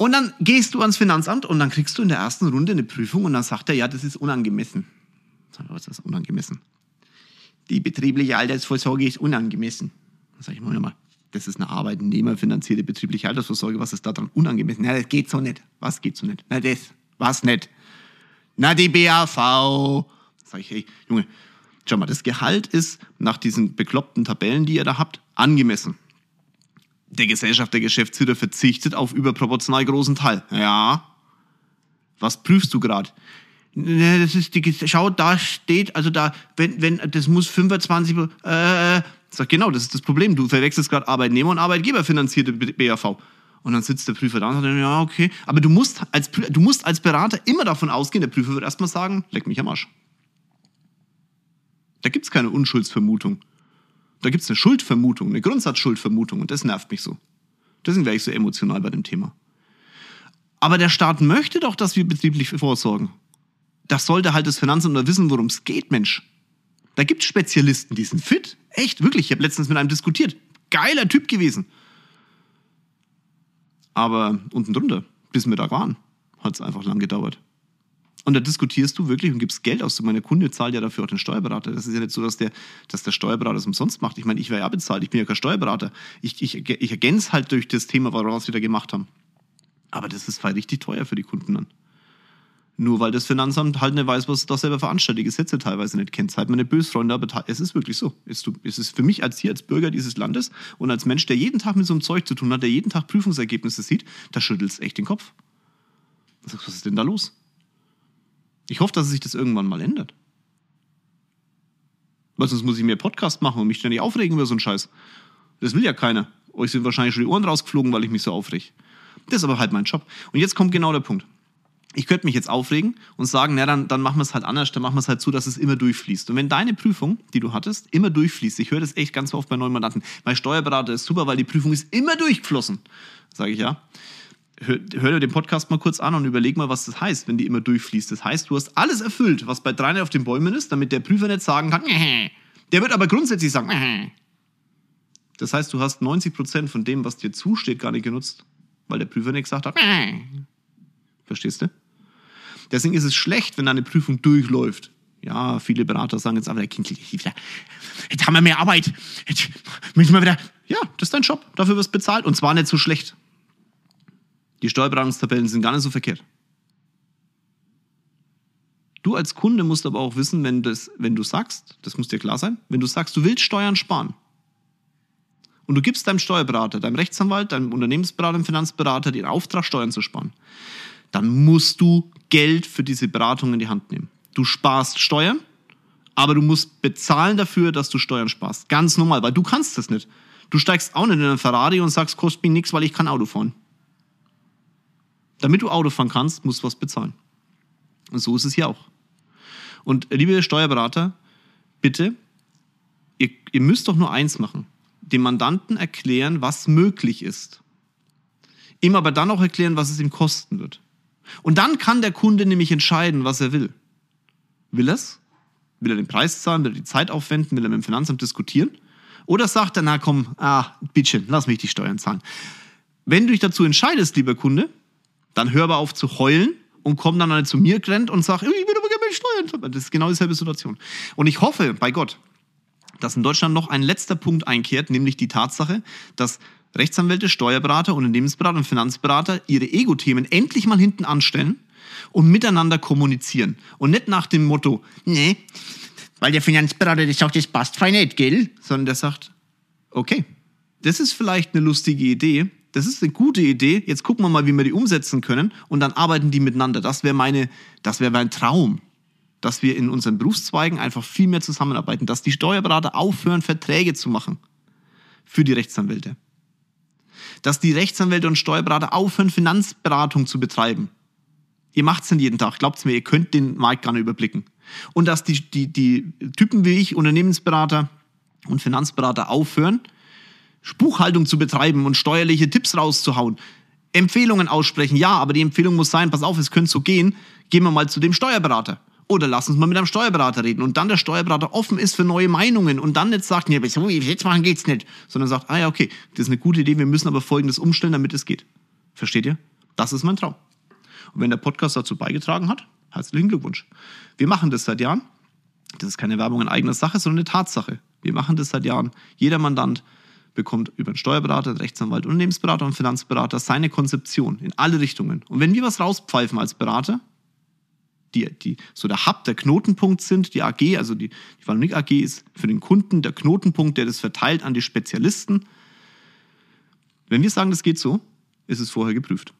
Und 0.02 0.10
dann 0.10 0.34
gehst 0.40 0.74
du 0.74 0.80
ans 0.80 0.96
Finanzamt 0.96 1.46
und 1.46 1.60
dann 1.60 1.70
kriegst 1.70 1.96
du 1.96 2.02
in 2.02 2.08
der 2.08 2.18
ersten 2.18 2.48
Runde 2.48 2.72
eine 2.72 2.82
Prüfung 2.82 3.24
und 3.24 3.34
dann 3.34 3.44
sagt 3.44 3.68
er, 3.68 3.76
ja, 3.76 3.86
das 3.86 4.02
ist 4.02 4.16
unangemessen. 4.16 4.84
Was 5.68 5.82
ist 5.82 5.90
das 5.90 6.00
unangemessen? 6.00 6.60
Die 7.70 7.78
betriebliche 7.78 8.36
Altersvorsorge 8.36 9.06
ist 9.06 9.18
unangemessen. 9.18 9.92
Dann 10.32 10.42
sage 10.42 10.58
ich 10.58 10.60
mal, 10.60 10.76
mal, 10.80 10.96
das 11.30 11.46
ist 11.46 11.54
eine 11.60 11.70
arbeitnehmerfinanzierte 11.70 12.82
betriebliche 12.82 13.28
Altersvorsorge. 13.28 13.78
Was 13.78 13.92
ist 13.92 14.04
da 14.04 14.10
dran 14.10 14.28
unangemessen? 14.34 14.82
Na, 14.84 14.92
das 14.92 15.08
geht 15.08 15.30
so 15.30 15.40
nicht. 15.40 15.62
Was 15.78 16.00
geht 16.00 16.16
so 16.16 16.26
nicht? 16.26 16.44
Na, 16.48 16.58
das. 16.58 16.92
Was 17.18 17.44
nicht? 17.44 17.70
Na, 18.56 18.74
die 18.74 18.88
BAV. 18.88 19.36
Sag 20.44 20.58
ich, 20.58 20.70
hey, 20.72 20.84
Junge, 21.08 21.26
schau 21.88 21.96
mal, 21.96 22.06
das 22.06 22.24
Gehalt 22.24 22.66
ist 22.66 22.98
nach 23.20 23.36
diesen 23.36 23.76
bekloppten 23.76 24.24
Tabellen, 24.24 24.66
die 24.66 24.74
ihr 24.74 24.84
da 24.84 24.98
habt, 24.98 25.20
angemessen 25.36 25.96
der 27.12 27.26
Gesellschaft, 27.26 27.72
der 27.72 27.80
Geschäftsführer 27.80 28.34
verzichtet 28.34 28.94
auf 28.94 29.12
überproportional 29.12 29.84
großen 29.84 30.14
Teil. 30.14 30.42
Ja. 30.50 31.04
Was 32.18 32.42
prüfst 32.42 32.72
du 32.72 32.80
gerade? 32.80 33.10
Das 33.74 34.34
ist 34.34 34.54
die, 34.54 34.74
schau, 34.86 35.10
da 35.10 35.38
steht, 35.38 35.96
also 35.96 36.10
da, 36.10 36.34
wenn, 36.56 36.80
wenn, 36.82 37.00
das 37.10 37.28
muss 37.28 37.48
25, 37.48 38.16
äh, 38.16 39.02
sag 39.30 39.48
genau, 39.48 39.70
das 39.70 39.84
ist 39.84 39.94
das 39.94 40.02
Problem. 40.02 40.36
Du 40.36 40.48
verwechselst 40.48 40.90
gerade 40.90 41.08
Arbeitnehmer 41.08 41.50
und 41.50 41.58
Arbeitgeber 41.58 42.04
finanzierte 42.04 42.52
BAV. 42.52 43.16
Und 43.62 43.72
dann 43.72 43.82
sitzt 43.82 44.08
der 44.08 44.14
Prüfer 44.14 44.40
da 44.40 44.48
und 44.48 44.62
sagt, 44.62 44.76
ja, 44.76 45.00
okay. 45.00 45.30
Aber 45.46 45.60
du 45.60 45.68
musst 45.68 46.02
als, 46.10 46.30
du 46.30 46.60
musst 46.60 46.84
als 46.84 47.00
Berater 47.00 47.40
immer 47.46 47.64
davon 47.64 47.90
ausgehen, 47.90 48.20
der 48.20 48.28
Prüfer 48.28 48.54
wird 48.54 48.64
erstmal 48.64 48.88
sagen, 48.88 49.24
leck 49.30 49.46
mich 49.46 49.60
am 49.60 49.68
Arsch. 49.68 49.88
Da 52.02 52.08
gibt's 52.08 52.30
keine 52.30 52.50
Unschuldsvermutung. 52.50 53.40
Da 54.22 54.30
gibt 54.30 54.42
es 54.42 54.48
eine 54.48 54.56
Schuldvermutung, 54.56 55.28
eine 55.28 55.40
Grundsatzschuldvermutung 55.40 56.40
und 56.40 56.50
das 56.50 56.64
nervt 56.64 56.90
mich 56.90 57.02
so. 57.02 57.18
Deswegen 57.84 58.06
wäre 58.06 58.16
ich 58.16 58.22
so 58.22 58.30
emotional 58.30 58.80
bei 58.80 58.90
dem 58.90 59.02
Thema. 59.02 59.34
Aber 60.60 60.78
der 60.78 60.88
Staat 60.88 61.20
möchte 61.20 61.58
doch, 61.58 61.74
dass 61.74 61.96
wir 61.96 62.06
betrieblich 62.06 62.50
vorsorgen. 62.50 63.10
Das 63.88 64.06
sollte 64.06 64.32
halt 64.32 64.46
das 64.46 64.60
Finanzamt 64.60 65.06
wissen, 65.08 65.28
worum 65.28 65.46
es 65.46 65.64
geht, 65.64 65.90
Mensch. 65.90 66.22
Da 66.94 67.04
gibt 67.04 67.22
es 67.22 67.28
Spezialisten, 67.28 67.96
die 67.96 68.04
sind 68.04 68.22
fit. 68.22 68.56
Echt, 68.70 69.02
wirklich. 69.02 69.26
Ich 69.26 69.32
habe 69.32 69.42
letztens 69.42 69.68
mit 69.68 69.76
einem 69.76 69.88
diskutiert. 69.88 70.36
Geiler 70.70 71.08
Typ 71.08 71.26
gewesen. 71.26 71.66
Aber 73.94 74.38
unten 74.52 74.72
drunter, 74.72 75.04
bis 75.32 75.46
wir 75.46 75.56
da 75.56 75.70
waren, 75.70 75.96
hat 76.38 76.54
es 76.54 76.60
einfach 76.60 76.84
lang 76.84 76.98
gedauert. 76.98 77.38
Und 78.24 78.34
da 78.34 78.40
diskutierst 78.40 78.98
du 78.98 79.08
wirklich 79.08 79.32
und 79.32 79.38
gibst 79.38 79.64
Geld 79.64 79.82
aus. 79.82 80.00
Meine 80.00 80.22
Kunde 80.22 80.50
zahlt 80.50 80.74
ja 80.74 80.80
dafür 80.80 81.04
auch 81.04 81.08
den 81.08 81.18
Steuerberater. 81.18 81.72
Das 81.72 81.86
ist 81.86 81.94
ja 81.94 82.00
nicht 82.00 82.12
so, 82.12 82.22
dass 82.22 82.36
der, 82.36 82.52
dass 82.88 83.02
der 83.02 83.10
Steuerberater 83.10 83.56
es 83.56 83.66
umsonst 83.66 84.00
macht. 84.00 84.18
Ich 84.18 84.24
meine, 84.24 84.40
ich 84.40 84.50
wäre 84.50 84.60
ja 84.60 84.68
bezahlt, 84.68 85.02
ich 85.02 85.10
bin 85.10 85.18
ja 85.18 85.24
kein 85.24 85.36
Steuerberater. 85.36 85.92
Ich, 86.20 86.40
ich, 86.40 86.68
ich 86.68 86.90
ergänze 86.90 87.32
halt 87.32 87.50
durch 87.50 87.66
das 87.66 87.88
Thema, 87.88 88.12
was 88.12 88.46
wir 88.46 88.52
da 88.52 88.60
gemacht 88.60 88.92
haben. 88.92 89.08
Aber 89.90 90.08
das 90.08 90.28
ist 90.28 90.44
halt 90.44 90.56
richtig 90.56 90.80
teuer 90.80 91.04
für 91.04 91.16
die 91.16 91.22
Kunden 91.22 91.54
dann. 91.54 91.66
Nur 92.78 93.00
weil 93.00 93.10
das 93.10 93.26
Finanzamt 93.26 93.80
halt 93.80 93.94
nicht 93.94 94.06
weiß, 94.06 94.28
was 94.28 94.46
das 94.46 94.62
selber 94.62 94.78
veranstaltet, 94.78 95.20
die 95.20 95.24
Gesetze 95.24 95.58
teilweise 95.58 95.98
nicht 95.98 96.10
kennt. 96.10 96.30
Seid 96.30 96.48
meine 96.48 96.64
Bösfreunde, 96.64 97.12
aber 97.12 97.26
es 97.46 97.60
ist 97.60 97.74
wirklich 97.74 97.98
so. 97.98 98.14
Es 98.24 98.46
ist 98.46 98.96
für 98.96 99.02
mich 99.02 99.22
als 99.22 99.38
hier, 99.38 99.50
als 99.50 99.62
Bürger 99.62 99.90
dieses 99.90 100.16
Landes 100.16 100.50
und 100.78 100.90
als 100.90 101.04
Mensch, 101.04 101.26
der 101.26 101.36
jeden 101.36 101.58
Tag 101.58 101.76
mit 101.76 101.86
so 101.86 101.92
einem 101.92 102.00
Zeug 102.00 102.26
zu 102.26 102.34
tun 102.34 102.52
hat, 102.52 102.62
der 102.62 102.70
jeden 102.70 102.90
Tag 102.90 103.08
Prüfungsergebnisse 103.08 103.82
sieht, 103.82 104.04
da 104.32 104.40
schüttelt 104.40 104.70
es 104.70 104.80
echt 104.80 104.96
den 104.96 105.04
Kopf. 105.04 105.32
Was 106.44 106.66
ist 106.66 106.86
denn 106.86 106.96
da 106.96 107.02
los? 107.02 107.36
Ich 108.68 108.80
hoffe, 108.80 108.92
dass 108.92 109.08
sich 109.08 109.20
das 109.20 109.34
irgendwann 109.34 109.66
mal 109.66 109.80
ändert. 109.80 110.14
Weil 112.36 112.48
sonst 112.48 112.64
muss 112.64 112.78
ich 112.78 112.84
mehr 112.84 112.96
Podcast 112.96 113.42
machen 113.42 113.60
und 113.60 113.66
mich 113.66 113.78
ständig 113.78 114.00
aufregen 114.00 114.36
über 114.36 114.46
so 114.46 114.54
einen 114.54 114.60
Scheiß. 114.60 114.88
Das 115.60 115.74
will 115.74 115.84
ja 115.84 115.92
keiner. 115.92 116.28
Euch 116.52 116.70
sind 116.70 116.84
wahrscheinlich 116.84 117.14
schon 117.14 117.24
die 117.24 117.28
Ohren 117.28 117.44
rausgeflogen, 117.44 117.92
weil 117.92 118.04
ich 118.04 118.10
mich 118.10 118.22
so 118.22 118.32
aufreg. 118.32 118.72
Das 119.28 119.38
ist 119.38 119.44
aber 119.44 119.58
halt 119.58 119.72
mein 119.72 119.84
Job. 119.84 120.04
Und 120.32 120.40
jetzt 120.40 120.54
kommt 120.54 120.72
genau 120.72 120.92
der 120.92 121.00
Punkt. 121.00 121.26
Ich 121.94 122.06
könnte 122.06 122.26
mich 122.26 122.34
jetzt 122.34 122.48
aufregen 122.48 122.96
und 123.16 123.26
sagen, 123.26 123.54
na 123.54 123.66
dann, 123.66 123.86
dann 123.86 124.00
machen 124.00 124.16
wir 124.16 124.22
es 124.22 124.32
halt 124.32 124.44
anders, 124.44 124.72
dann 124.72 124.82
machen 124.82 124.94
wir 124.94 125.00
es 125.00 125.08
halt 125.08 125.20
so, 125.20 125.30
dass 125.30 125.46
es 125.46 125.58
immer 125.58 125.76
durchfließt. 125.76 126.30
Und 126.30 126.36
wenn 126.36 126.48
deine 126.48 126.72
Prüfung, 126.72 127.18
die 127.34 127.40
du 127.40 127.52
hattest, 127.52 127.88
immer 127.90 128.08
durchfließt, 128.08 128.58
ich 128.60 128.70
höre 128.70 128.80
das 128.80 128.96
echt 128.96 129.12
ganz 129.12 129.34
oft 129.34 129.50
bei 129.50 129.56
neuen 129.56 129.72
Mandanten, 129.72 130.02
mein 130.24 130.34
Steuerberater 130.34 130.94
ist 130.94 131.04
super, 131.04 131.26
weil 131.26 131.36
die 131.36 131.44
Prüfung 131.44 131.72
ist 131.72 131.92
immer 131.92 132.16
durchgeflossen. 132.16 132.78
Sage 133.34 133.52
ich 133.52 133.58
ja 133.58 133.82
hör, 134.64 134.78
hör 134.94 135.12
dir 135.12 135.20
den 135.20 135.30
Podcast 135.30 135.70
mal 135.70 135.78
kurz 135.78 136.00
an 136.00 136.14
und 136.14 136.24
überleg 136.24 136.56
mal, 136.56 136.68
was 136.68 136.86
das 136.86 137.00
heißt, 137.00 137.28
wenn 137.28 137.38
die 137.38 137.46
immer 137.46 137.60
durchfließt. 137.60 138.10
Das 138.10 138.24
heißt, 138.24 138.50
du 138.50 138.56
hast 138.56 138.76
alles 138.76 139.00
erfüllt, 139.00 139.46
was 139.46 139.62
bei 139.62 139.72
drei 139.72 140.00
auf 140.02 140.10
den 140.10 140.24
Bäumen 140.24 140.54
ist, 140.54 140.72
damit 140.72 140.92
der 140.92 141.00
Prüfer 141.00 141.28
nicht 141.28 141.42
sagen 141.42 141.70
kann, 141.70 141.82
der 142.72 142.80
wird 142.80 142.92
aber 142.92 143.06
grundsätzlich 143.06 143.52
sagen, 143.52 144.12
das 145.38 145.52
heißt, 145.54 145.72
du 145.72 145.80
hast 145.80 146.02
90 146.02 146.34
Prozent 146.34 146.70
von 146.70 146.84
dem, 146.84 147.04
was 147.04 147.16
dir 147.16 147.32
zusteht, 147.32 147.78
gar 147.78 147.92
nicht 147.92 148.04
genutzt, 148.04 148.44
weil 148.88 148.98
der 148.98 149.06
Prüfer 149.06 149.32
nicht 149.32 149.44
gesagt 149.44 149.66
hat, 149.66 149.76
verstehst 151.24 151.62
du? 151.62 151.70
Deswegen 152.70 152.94
ist 152.94 153.04
es 153.04 153.14
schlecht, 153.14 153.58
wenn 153.58 153.66
deine 153.66 153.82
Prüfung 153.82 154.22
durchläuft. 154.22 154.90
Ja, 155.20 155.60
viele 155.60 155.84
Berater 155.84 156.18
sagen 156.18 156.36
jetzt 156.36 156.48
aber, 156.48 156.60
der 156.60 156.68
Kind, 156.68 156.90
jetzt 156.90 158.26
haben 158.26 158.34
wir 158.34 158.40
mehr 158.40 158.58
Arbeit. 158.58 158.92
Jetzt 159.28 159.50
müssen 159.94 160.12
wir 160.14 160.20
wieder. 160.20 160.36
Ja, 160.66 160.78
das 160.96 161.08
ist 161.08 161.14
dein 161.14 161.22
Job. 161.22 161.44
Dafür 161.54 161.76
wirst 161.76 161.90
du 161.90 161.92
bezahlt. 161.92 162.24
Und 162.24 162.34
zwar 162.34 162.54
nicht 162.54 162.66
so 162.66 162.76
schlecht. 162.76 163.14
Die 164.62 164.68
Steuerberatungstabellen 164.68 165.48
sind 165.48 165.60
gar 165.62 165.72
nicht 165.72 165.82
so 165.82 165.90
verkehrt. 165.90 166.22
Du 169.02 169.16
als 169.16 169.34
Kunde 169.34 169.64
musst 169.64 169.84
aber 169.84 169.98
auch 169.98 170.14
wissen, 170.14 170.44
wenn, 170.44 170.62
das, 170.62 170.90
wenn 170.96 171.16
du 171.16 171.24
sagst, 171.24 171.76
das 171.82 171.98
muss 171.98 172.08
dir 172.08 172.20
klar 172.20 172.38
sein, 172.38 172.58
wenn 172.68 172.80
du 172.80 172.86
sagst, 172.86 173.16
du 173.16 173.24
willst 173.24 173.42
Steuern 173.42 173.74
sparen 173.74 174.14
und 175.66 175.74
du 175.74 175.82
gibst 175.82 176.06
deinem 176.06 176.20
Steuerberater, 176.20 176.78
deinem 176.78 176.94
Rechtsanwalt, 176.94 177.50
deinem 177.50 177.72
Unternehmensberater, 177.72 178.34
deinem 178.34 178.44
Finanzberater 178.44 179.10
den 179.10 179.24
Auftrag, 179.24 179.64
Steuern 179.64 179.90
zu 179.90 180.02
sparen, 180.02 180.32
dann 181.10 181.44
musst 181.44 181.80
du 181.80 182.10
Geld 182.30 182.64
für 182.64 182.84
diese 182.84 183.08
Beratung 183.08 183.52
in 183.52 183.58
die 183.58 183.68
Hand 183.68 183.90
nehmen. 183.90 184.08
Du 184.34 184.44
sparst 184.44 185.00
Steuern, 185.00 185.40
aber 186.14 186.36
du 186.36 186.42
musst 186.42 186.80
bezahlen 186.80 187.36
dafür, 187.36 187.72
dass 187.72 187.90
du 187.90 187.98
Steuern 187.98 188.28
sparst. 188.28 188.68
Ganz 188.68 188.96
normal, 188.96 189.22
weil 189.22 189.32
du 189.32 189.42
kannst 189.42 189.76
das 189.78 189.90
nicht. 189.90 190.08
Du 190.50 190.58
steigst 190.58 190.94
auch 190.94 191.06
nicht 191.06 191.18
in 191.18 191.24
einen 191.24 191.38
Ferrari 191.38 191.80
und 191.80 191.88
sagst, 191.88 192.16
kostet 192.16 192.44
mir 192.44 192.50
nichts, 192.50 192.72
weil 192.72 192.84
ich 192.84 192.92
kann 192.92 193.08
Auto 193.08 193.26
fahren. 193.26 193.54
Damit 195.42 195.60
du 195.60 195.68
Auto 195.68 195.90
fahren 195.90 196.08
kannst, 196.08 196.44
musst 196.44 196.62
du 196.62 196.66
was 196.68 196.76
bezahlen. 196.76 197.12
Und 198.12 198.20
so 198.20 198.36
ist 198.36 198.44
es 198.44 198.54
hier 198.54 198.68
auch. 198.68 198.88
Und 199.82 200.06
liebe 200.10 200.40
Steuerberater, 200.40 201.12
bitte, 201.80 202.14
ihr, 203.18 203.30
ihr 203.50 203.60
müsst 203.60 203.88
doch 203.88 203.96
nur 203.96 204.12
eins 204.12 204.38
machen. 204.38 204.66
Dem 205.00 205.22
Mandanten 205.22 205.76
erklären, 205.76 206.40
was 206.40 206.68
möglich 206.68 207.24
ist. 207.24 207.60
Ihm 208.80 208.94
aber 208.94 209.10
dann 209.10 209.32
auch 209.32 209.40
erklären, 209.40 209.74
was 209.74 209.90
es 209.90 209.98
ihm 209.98 210.10
kosten 210.10 210.60
wird. 210.60 210.80
Und 211.42 211.58
dann 211.58 211.78
kann 211.78 212.02
der 212.02 212.12
Kunde 212.12 212.46
nämlich 212.46 212.70
entscheiden, 212.70 213.24
was 213.24 213.40
er 213.40 213.50
will. 213.50 213.72
Will 214.70 214.88
er 214.88 214.94
es? 214.94 215.18
Will 215.80 215.90
er 215.90 215.96
den 215.96 216.06
Preis 216.06 216.42
zahlen? 216.42 216.62
Will 216.62 216.70
er 216.70 216.76
die 216.76 216.84
Zeit 216.84 217.10
aufwenden? 217.10 217.56
Will 217.56 217.64
er 217.64 217.68
mit 217.68 217.78
dem 217.78 217.82
Finanzamt 217.82 218.22
diskutieren? 218.22 218.70
Oder 219.26 219.48
sagt 219.48 219.76
er, 219.76 219.82
na 219.82 219.98
komm, 219.98 220.34
ah, 220.36 220.76
bitte, 220.94 221.24
lass 221.26 221.48
mich 221.48 221.58
die 221.58 221.68
Steuern 221.68 221.98
zahlen. 221.98 222.22
Wenn 223.06 223.26
du 223.26 223.32
dich 223.32 223.40
dazu 223.40 223.64
entscheidest, 223.64 224.14
lieber 224.14 224.36
Kunde, 224.36 224.70
dann 225.34 225.52
hör 225.52 225.64
aber 225.64 225.76
auf 225.76 225.94
zu 225.94 226.18
heulen 226.18 226.54
und 226.82 226.96
komm 226.96 227.18
dann 227.18 227.32
halt 227.32 227.46
zu 227.46 227.58
mir 227.58 227.80
gerannt 227.80 228.10
und 228.10 228.24
sag, 228.24 228.42
ich 228.42 228.48
will 228.48 228.76
aber 228.76 228.88
gerne 228.88 229.00
meine 229.00 229.48
Steuern. 229.48 229.72
Das 229.72 229.84
ist 229.84 229.90
genau 229.90 230.08
dieselbe 230.08 230.34
Situation. 230.34 230.78
Und 231.16 231.26
ich 231.26 231.40
hoffe, 231.40 231.74
bei 231.74 231.90
Gott, 231.90 232.18
dass 233.00 233.16
in 233.16 233.22
Deutschland 233.22 233.54
noch 233.54 233.68
ein 233.68 233.82
letzter 233.82 234.14
Punkt 234.14 234.46
einkehrt, 234.46 234.90
nämlich 234.90 235.16
die 235.16 235.28
Tatsache, 235.28 235.82
dass 236.16 236.38
Rechtsanwälte, 236.76 237.28
Steuerberater, 237.28 237.94
Unternehmensberater 237.94 238.58
und 238.58 238.64
Finanzberater 238.64 239.42
ihre 239.46 239.66
Ego-Themen 239.66 240.30
endlich 240.30 240.66
mal 240.66 240.78
hinten 240.78 241.04
anstellen 241.04 241.60
und 242.12 242.28
miteinander 242.28 242.78
kommunizieren. 242.78 243.56
Und 243.78 243.90
nicht 243.90 244.08
nach 244.08 244.26
dem 244.26 244.44
Motto, 244.44 244.82
nee, 245.04 245.36
weil 246.20 246.32
der 246.32 246.42
Finanzberater 246.42 247.06
das 247.06 247.18
sagt, 247.18 247.36
das 247.36 247.46
passt 247.46 247.76
fein 247.76 247.92
nicht, 247.92 248.16
gell? 248.16 248.50
Sondern 248.60 248.86
der 248.86 248.94
sagt, 248.94 249.32
okay, 249.90 250.24
das 250.82 251.00
ist 251.00 251.12
vielleicht 251.12 251.54
eine 251.54 251.64
lustige 251.64 252.04
Idee, 252.04 252.50
das 252.72 252.86
ist 252.86 253.02
eine 253.02 253.12
gute 253.12 253.40
Idee, 253.40 253.82
jetzt 253.86 254.02
gucken 254.02 254.24
wir 254.24 254.28
mal, 254.28 254.46
wie 254.46 254.52
wir 254.52 254.64
die 254.64 254.72
umsetzen 254.72 255.20
können 255.20 255.52
und 255.68 255.80
dann 255.80 255.92
arbeiten 255.92 256.30
die 256.30 256.40
miteinander. 256.40 256.80
Das 256.80 257.04
wäre 257.04 257.14
meine, 257.14 257.48
das 257.82 258.00
wäre 258.00 258.10
mein 258.10 258.30
Traum, 258.30 258.80
dass 259.40 259.62
wir 259.62 259.76
in 259.76 259.90
unseren 259.90 260.18
Berufszweigen 260.18 260.78
einfach 260.78 261.04
viel 261.04 261.28
mehr 261.28 261.40
zusammenarbeiten, 261.40 262.06
dass 262.06 262.22
die 262.22 262.32
Steuerberater 262.32 262.94
aufhören, 262.94 263.42
Verträge 263.42 263.92
zu 263.92 264.08
machen 264.08 264.38
für 265.24 265.44
die 265.44 265.52
Rechtsanwälte. 265.52 266.16
Dass 267.42 267.60
die 267.60 267.72
Rechtsanwälte 267.72 268.26
und 268.26 268.36
Steuerberater 268.36 268.94
aufhören, 268.94 269.30
Finanzberatung 269.30 270.26
zu 270.26 270.40
betreiben. 270.40 270.88
Ihr 271.74 271.84
macht 271.84 272.04
es 272.04 272.10
nicht 272.10 272.22
jeden 272.22 272.38
Tag. 272.38 272.58
Glaubt 272.58 272.84
mir, 272.84 272.92
ihr 272.92 273.04
könnt 273.04 273.34
den 273.34 273.56
Markt 273.56 273.82
gar 273.82 273.92
nicht 273.92 274.02
überblicken. 274.02 274.44
Und 274.92 275.06
dass 275.06 275.24
die, 275.24 275.40
die, 275.40 275.72
die 275.72 276.12
Typen 276.36 276.64
wie 276.64 276.74
ich, 276.74 276.96
Unternehmensberater 276.96 277.88
und 278.46 278.62
Finanzberater 278.62 279.30
aufhören, 279.30 279.80
Buchhaltung 280.78 281.26
zu 281.26 281.38
betreiben 281.38 281.86
und 281.86 281.96
steuerliche 281.96 282.48
Tipps 282.48 282.76
rauszuhauen, 282.76 283.36
Empfehlungen 283.92 284.48
aussprechen, 284.48 284.96
ja, 284.96 285.10
aber 285.10 285.32
die 285.32 285.42
Empfehlung 285.42 285.76
muss 285.76 285.90
sein, 285.90 286.10
pass 286.10 286.22
auf, 286.22 286.38
es 286.38 286.50
könnte 286.50 286.70
so 286.70 286.80
gehen, 286.80 287.16
gehen 287.50 287.62
wir 287.64 287.70
mal 287.70 287.88
zu 287.88 288.00
dem 288.00 288.12
Steuerberater. 288.12 288.80
Oder 289.08 289.28
lass 289.28 289.48
uns 289.48 289.58
mal 289.58 289.66
mit 289.66 289.76
einem 289.76 289.86
Steuerberater 289.86 290.42
reden. 290.42 290.62
Und 290.62 290.78
dann 290.78 290.88
der 290.88 290.96
Steuerberater 290.96 291.52
offen 291.52 291.78
ist 291.78 291.96
für 291.96 292.04
neue 292.04 292.28
Meinungen 292.28 292.78
und 292.78 292.96
dann 292.96 293.10
nicht 293.10 293.24
sagt, 293.24 293.50
nee, 293.50 293.58
jetzt 293.58 294.24
machen 294.24 294.42
geht's 294.42 294.66
nicht. 294.66 294.86
Sondern 295.06 295.28
sagt, 295.28 295.50
ah 295.50 295.58
ja, 295.58 295.68
okay, 295.68 295.90
das 296.12 296.20
ist 296.20 296.26
eine 296.28 296.38
gute 296.38 296.62
Idee, 296.62 296.78
wir 296.78 296.86
müssen 296.86 297.08
aber 297.08 297.20
folgendes 297.20 297.58
umstellen, 297.58 297.92
damit 297.92 298.14
es 298.14 298.24
geht. 298.24 298.46
Versteht 298.94 299.26
ihr? 299.26 299.36
Das 299.76 299.92
ist 299.92 300.02
mein 300.02 300.16
Traum. 300.16 300.34
Und 301.12 301.20
wenn 301.20 301.28
der 301.28 301.36
Podcast 301.36 301.76
dazu 301.76 301.96
beigetragen 301.96 302.48
hat, 302.48 302.66
herzlichen 302.90 303.28
Glückwunsch. 303.28 303.66
Wir 304.16 304.28
machen 304.28 304.50
das 304.50 304.64
seit 304.64 304.80
Jahren. 304.80 305.02
Das 305.78 305.88
ist 305.88 305.98
keine 305.98 306.16
Werbung 306.16 306.40
in 306.40 306.48
eigener 306.48 306.74
Sache, 306.74 306.98
sondern 306.98 307.18
eine 307.18 307.24
Tatsache. 307.24 307.80
Wir 308.00 308.14
machen 308.14 308.36
das 308.36 308.50
seit 308.50 308.64
Jahren. 308.64 308.92
Jeder 309.16 309.38
Mandant 309.38 309.82
bekommt 310.34 310.72
über 310.76 310.90
einen 310.90 310.96
Steuerberater, 310.96 311.50
einen 311.50 311.58
Rechtsanwalt, 311.58 312.06
Unternehmensberater 312.06 312.64
und 312.64 312.74
Finanzberater 312.74 313.38
seine 313.38 313.68
Konzeption 313.68 314.38
in 314.38 314.52
alle 314.56 314.80
Richtungen. 314.80 315.24
Und 315.28 315.40
wenn 315.40 315.54
wir 315.54 315.62
was 315.62 315.80
rauspfeifen 315.80 316.38
als 316.38 316.54
Berater, 316.54 317.00
die, 318.14 318.30
die 318.30 318.56
so 318.74 318.88
der 318.88 319.06
Hub, 319.06 319.24
der 319.24 319.34
Knotenpunkt 319.34 320.00
sind, 320.00 320.34
die 320.34 320.42
AG, 320.42 320.76
also 320.76 320.94
die, 320.94 321.08
die 321.08 321.46
Valunik 321.46 321.74
AG 321.74 321.90
ist 321.90 322.24
für 322.34 322.46
den 322.46 322.60
Kunden 322.60 323.02
der 323.02 323.12
Knotenpunkt, 323.12 323.78
der 323.78 323.86
das 323.86 324.00
verteilt 324.00 324.42
an 324.42 324.54
die 324.54 324.62
Spezialisten. 324.62 325.46
Wenn 327.08 327.22
wir 327.22 327.30
sagen, 327.30 327.50
das 327.50 327.62
geht 327.62 327.78
so, 327.78 328.00
ist 328.46 328.60
es 328.60 328.70
vorher 328.70 328.94
geprüft. 328.94 329.32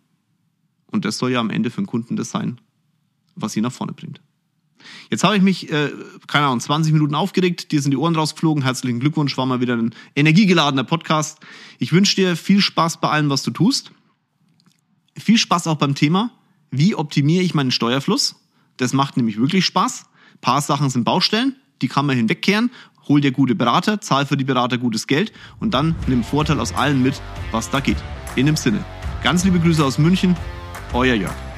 Und 0.87 1.05
das 1.05 1.19
soll 1.19 1.33
ja 1.33 1.41
am 1.41 1.51
Ende 1.51 1.71
für 1.71 1.81
den 1.81 1.87
Kunden 1.87 2.17
das 2.17 2.31
sein, 2.31 2.61
was 3.35 3.57
ihn 3.57 3.63
nach 3.63 3.73
vorne 3.73 3.93
bringt. 3.93 4.21
Jetzt 5.11 5.25
habe 5.25 5.37
ich 5.37 5.43
mich, 5.43 5.71
äh, 5.71 5.91
keine 6.27 6.47
Ahnung, 6.47 6.61
20 6.61 6.93
Minuten 6.93 7.15
aufgeregt, 7.15 7.73
dir 7.73 7.81
sind 7.81 7.91
die 7.91 7.97
Ohren 7.97 8.17
rausgeflogen. 8.17 8.63
Herzlichen 8.63 9.01
Glückwunsch, 9.01 9.37
war 9.37 9.47
mal 9.47 9.61
wieder 9.61 9.77
ein 9.77 9.95
energiegeladener 10.17 10.85
Podcast. 10.85 11.39
Ich 11.79 11.93
wünsche 11.93 12.17
dir 12.17 12.37
viel 12.37 12.61
Spaß 12.61 13.01
bei 13.01 13.09
allem, 13.09 13.31
was 13.31 13.43
du 13.43 13.51
tust. 13.51 13.93
Viel 15.19 15.39
Spaß 15.39 15.67
auch 15.67 15.77
beim 15.77 15.95
Thema, 15.95 16.31
wie 16.71 16.95
optimiere 16.95 17.45
ich 17.45 17.55
meinen 17.55 17.71
Steuerfluss? 17.71 18.37
Das 18.79 18.95
macht 18.95 19.17
nämlich 19.17 19.39
wirklich 19.39 19.65
Spaß. 19.67 20.07
Ein 20.35 20.41
paar 20.41 20.63
Sachen 20.63 20.89
sind 20.89 21.05
Baustellen, 21.05 21.57
die 21.83 21.89
kann 21.89 22.07
man 22.07 22.17
hinwegkehren. 22.17 22.71
Hol 23.09 23.21
dir 23.21 23.33
gute 23.33 23.55
Berater, 23.55 24.01
zahl 24.01 24.27
für 24.27 24.37
die 24.37 24.45
Berater 24.45 24.79
gutes 24.79 25.07
Geld 25.07 25.33
und 25.61 25.75
dann 25.75 25.95
nimm 26.07 26.25
Vorteil 26.25 26.61
aus 26.61 26.73
allen 26.73 27.03
mit, 27.03 27.21
was 27.51 27.69
da 27.69 27.81
geht. 27.81 27.99
In 28.37 28.47
dem 28.47 28.57
Sinne, 28.57 28.85
ganz 29.23 29.45
liebe 29.45 29.61
Grüße 29.61 29.85
aus 29.85 29.99
München, 29.99 30.37
euer 30.93 31.15
Jörg. 31.15 31.52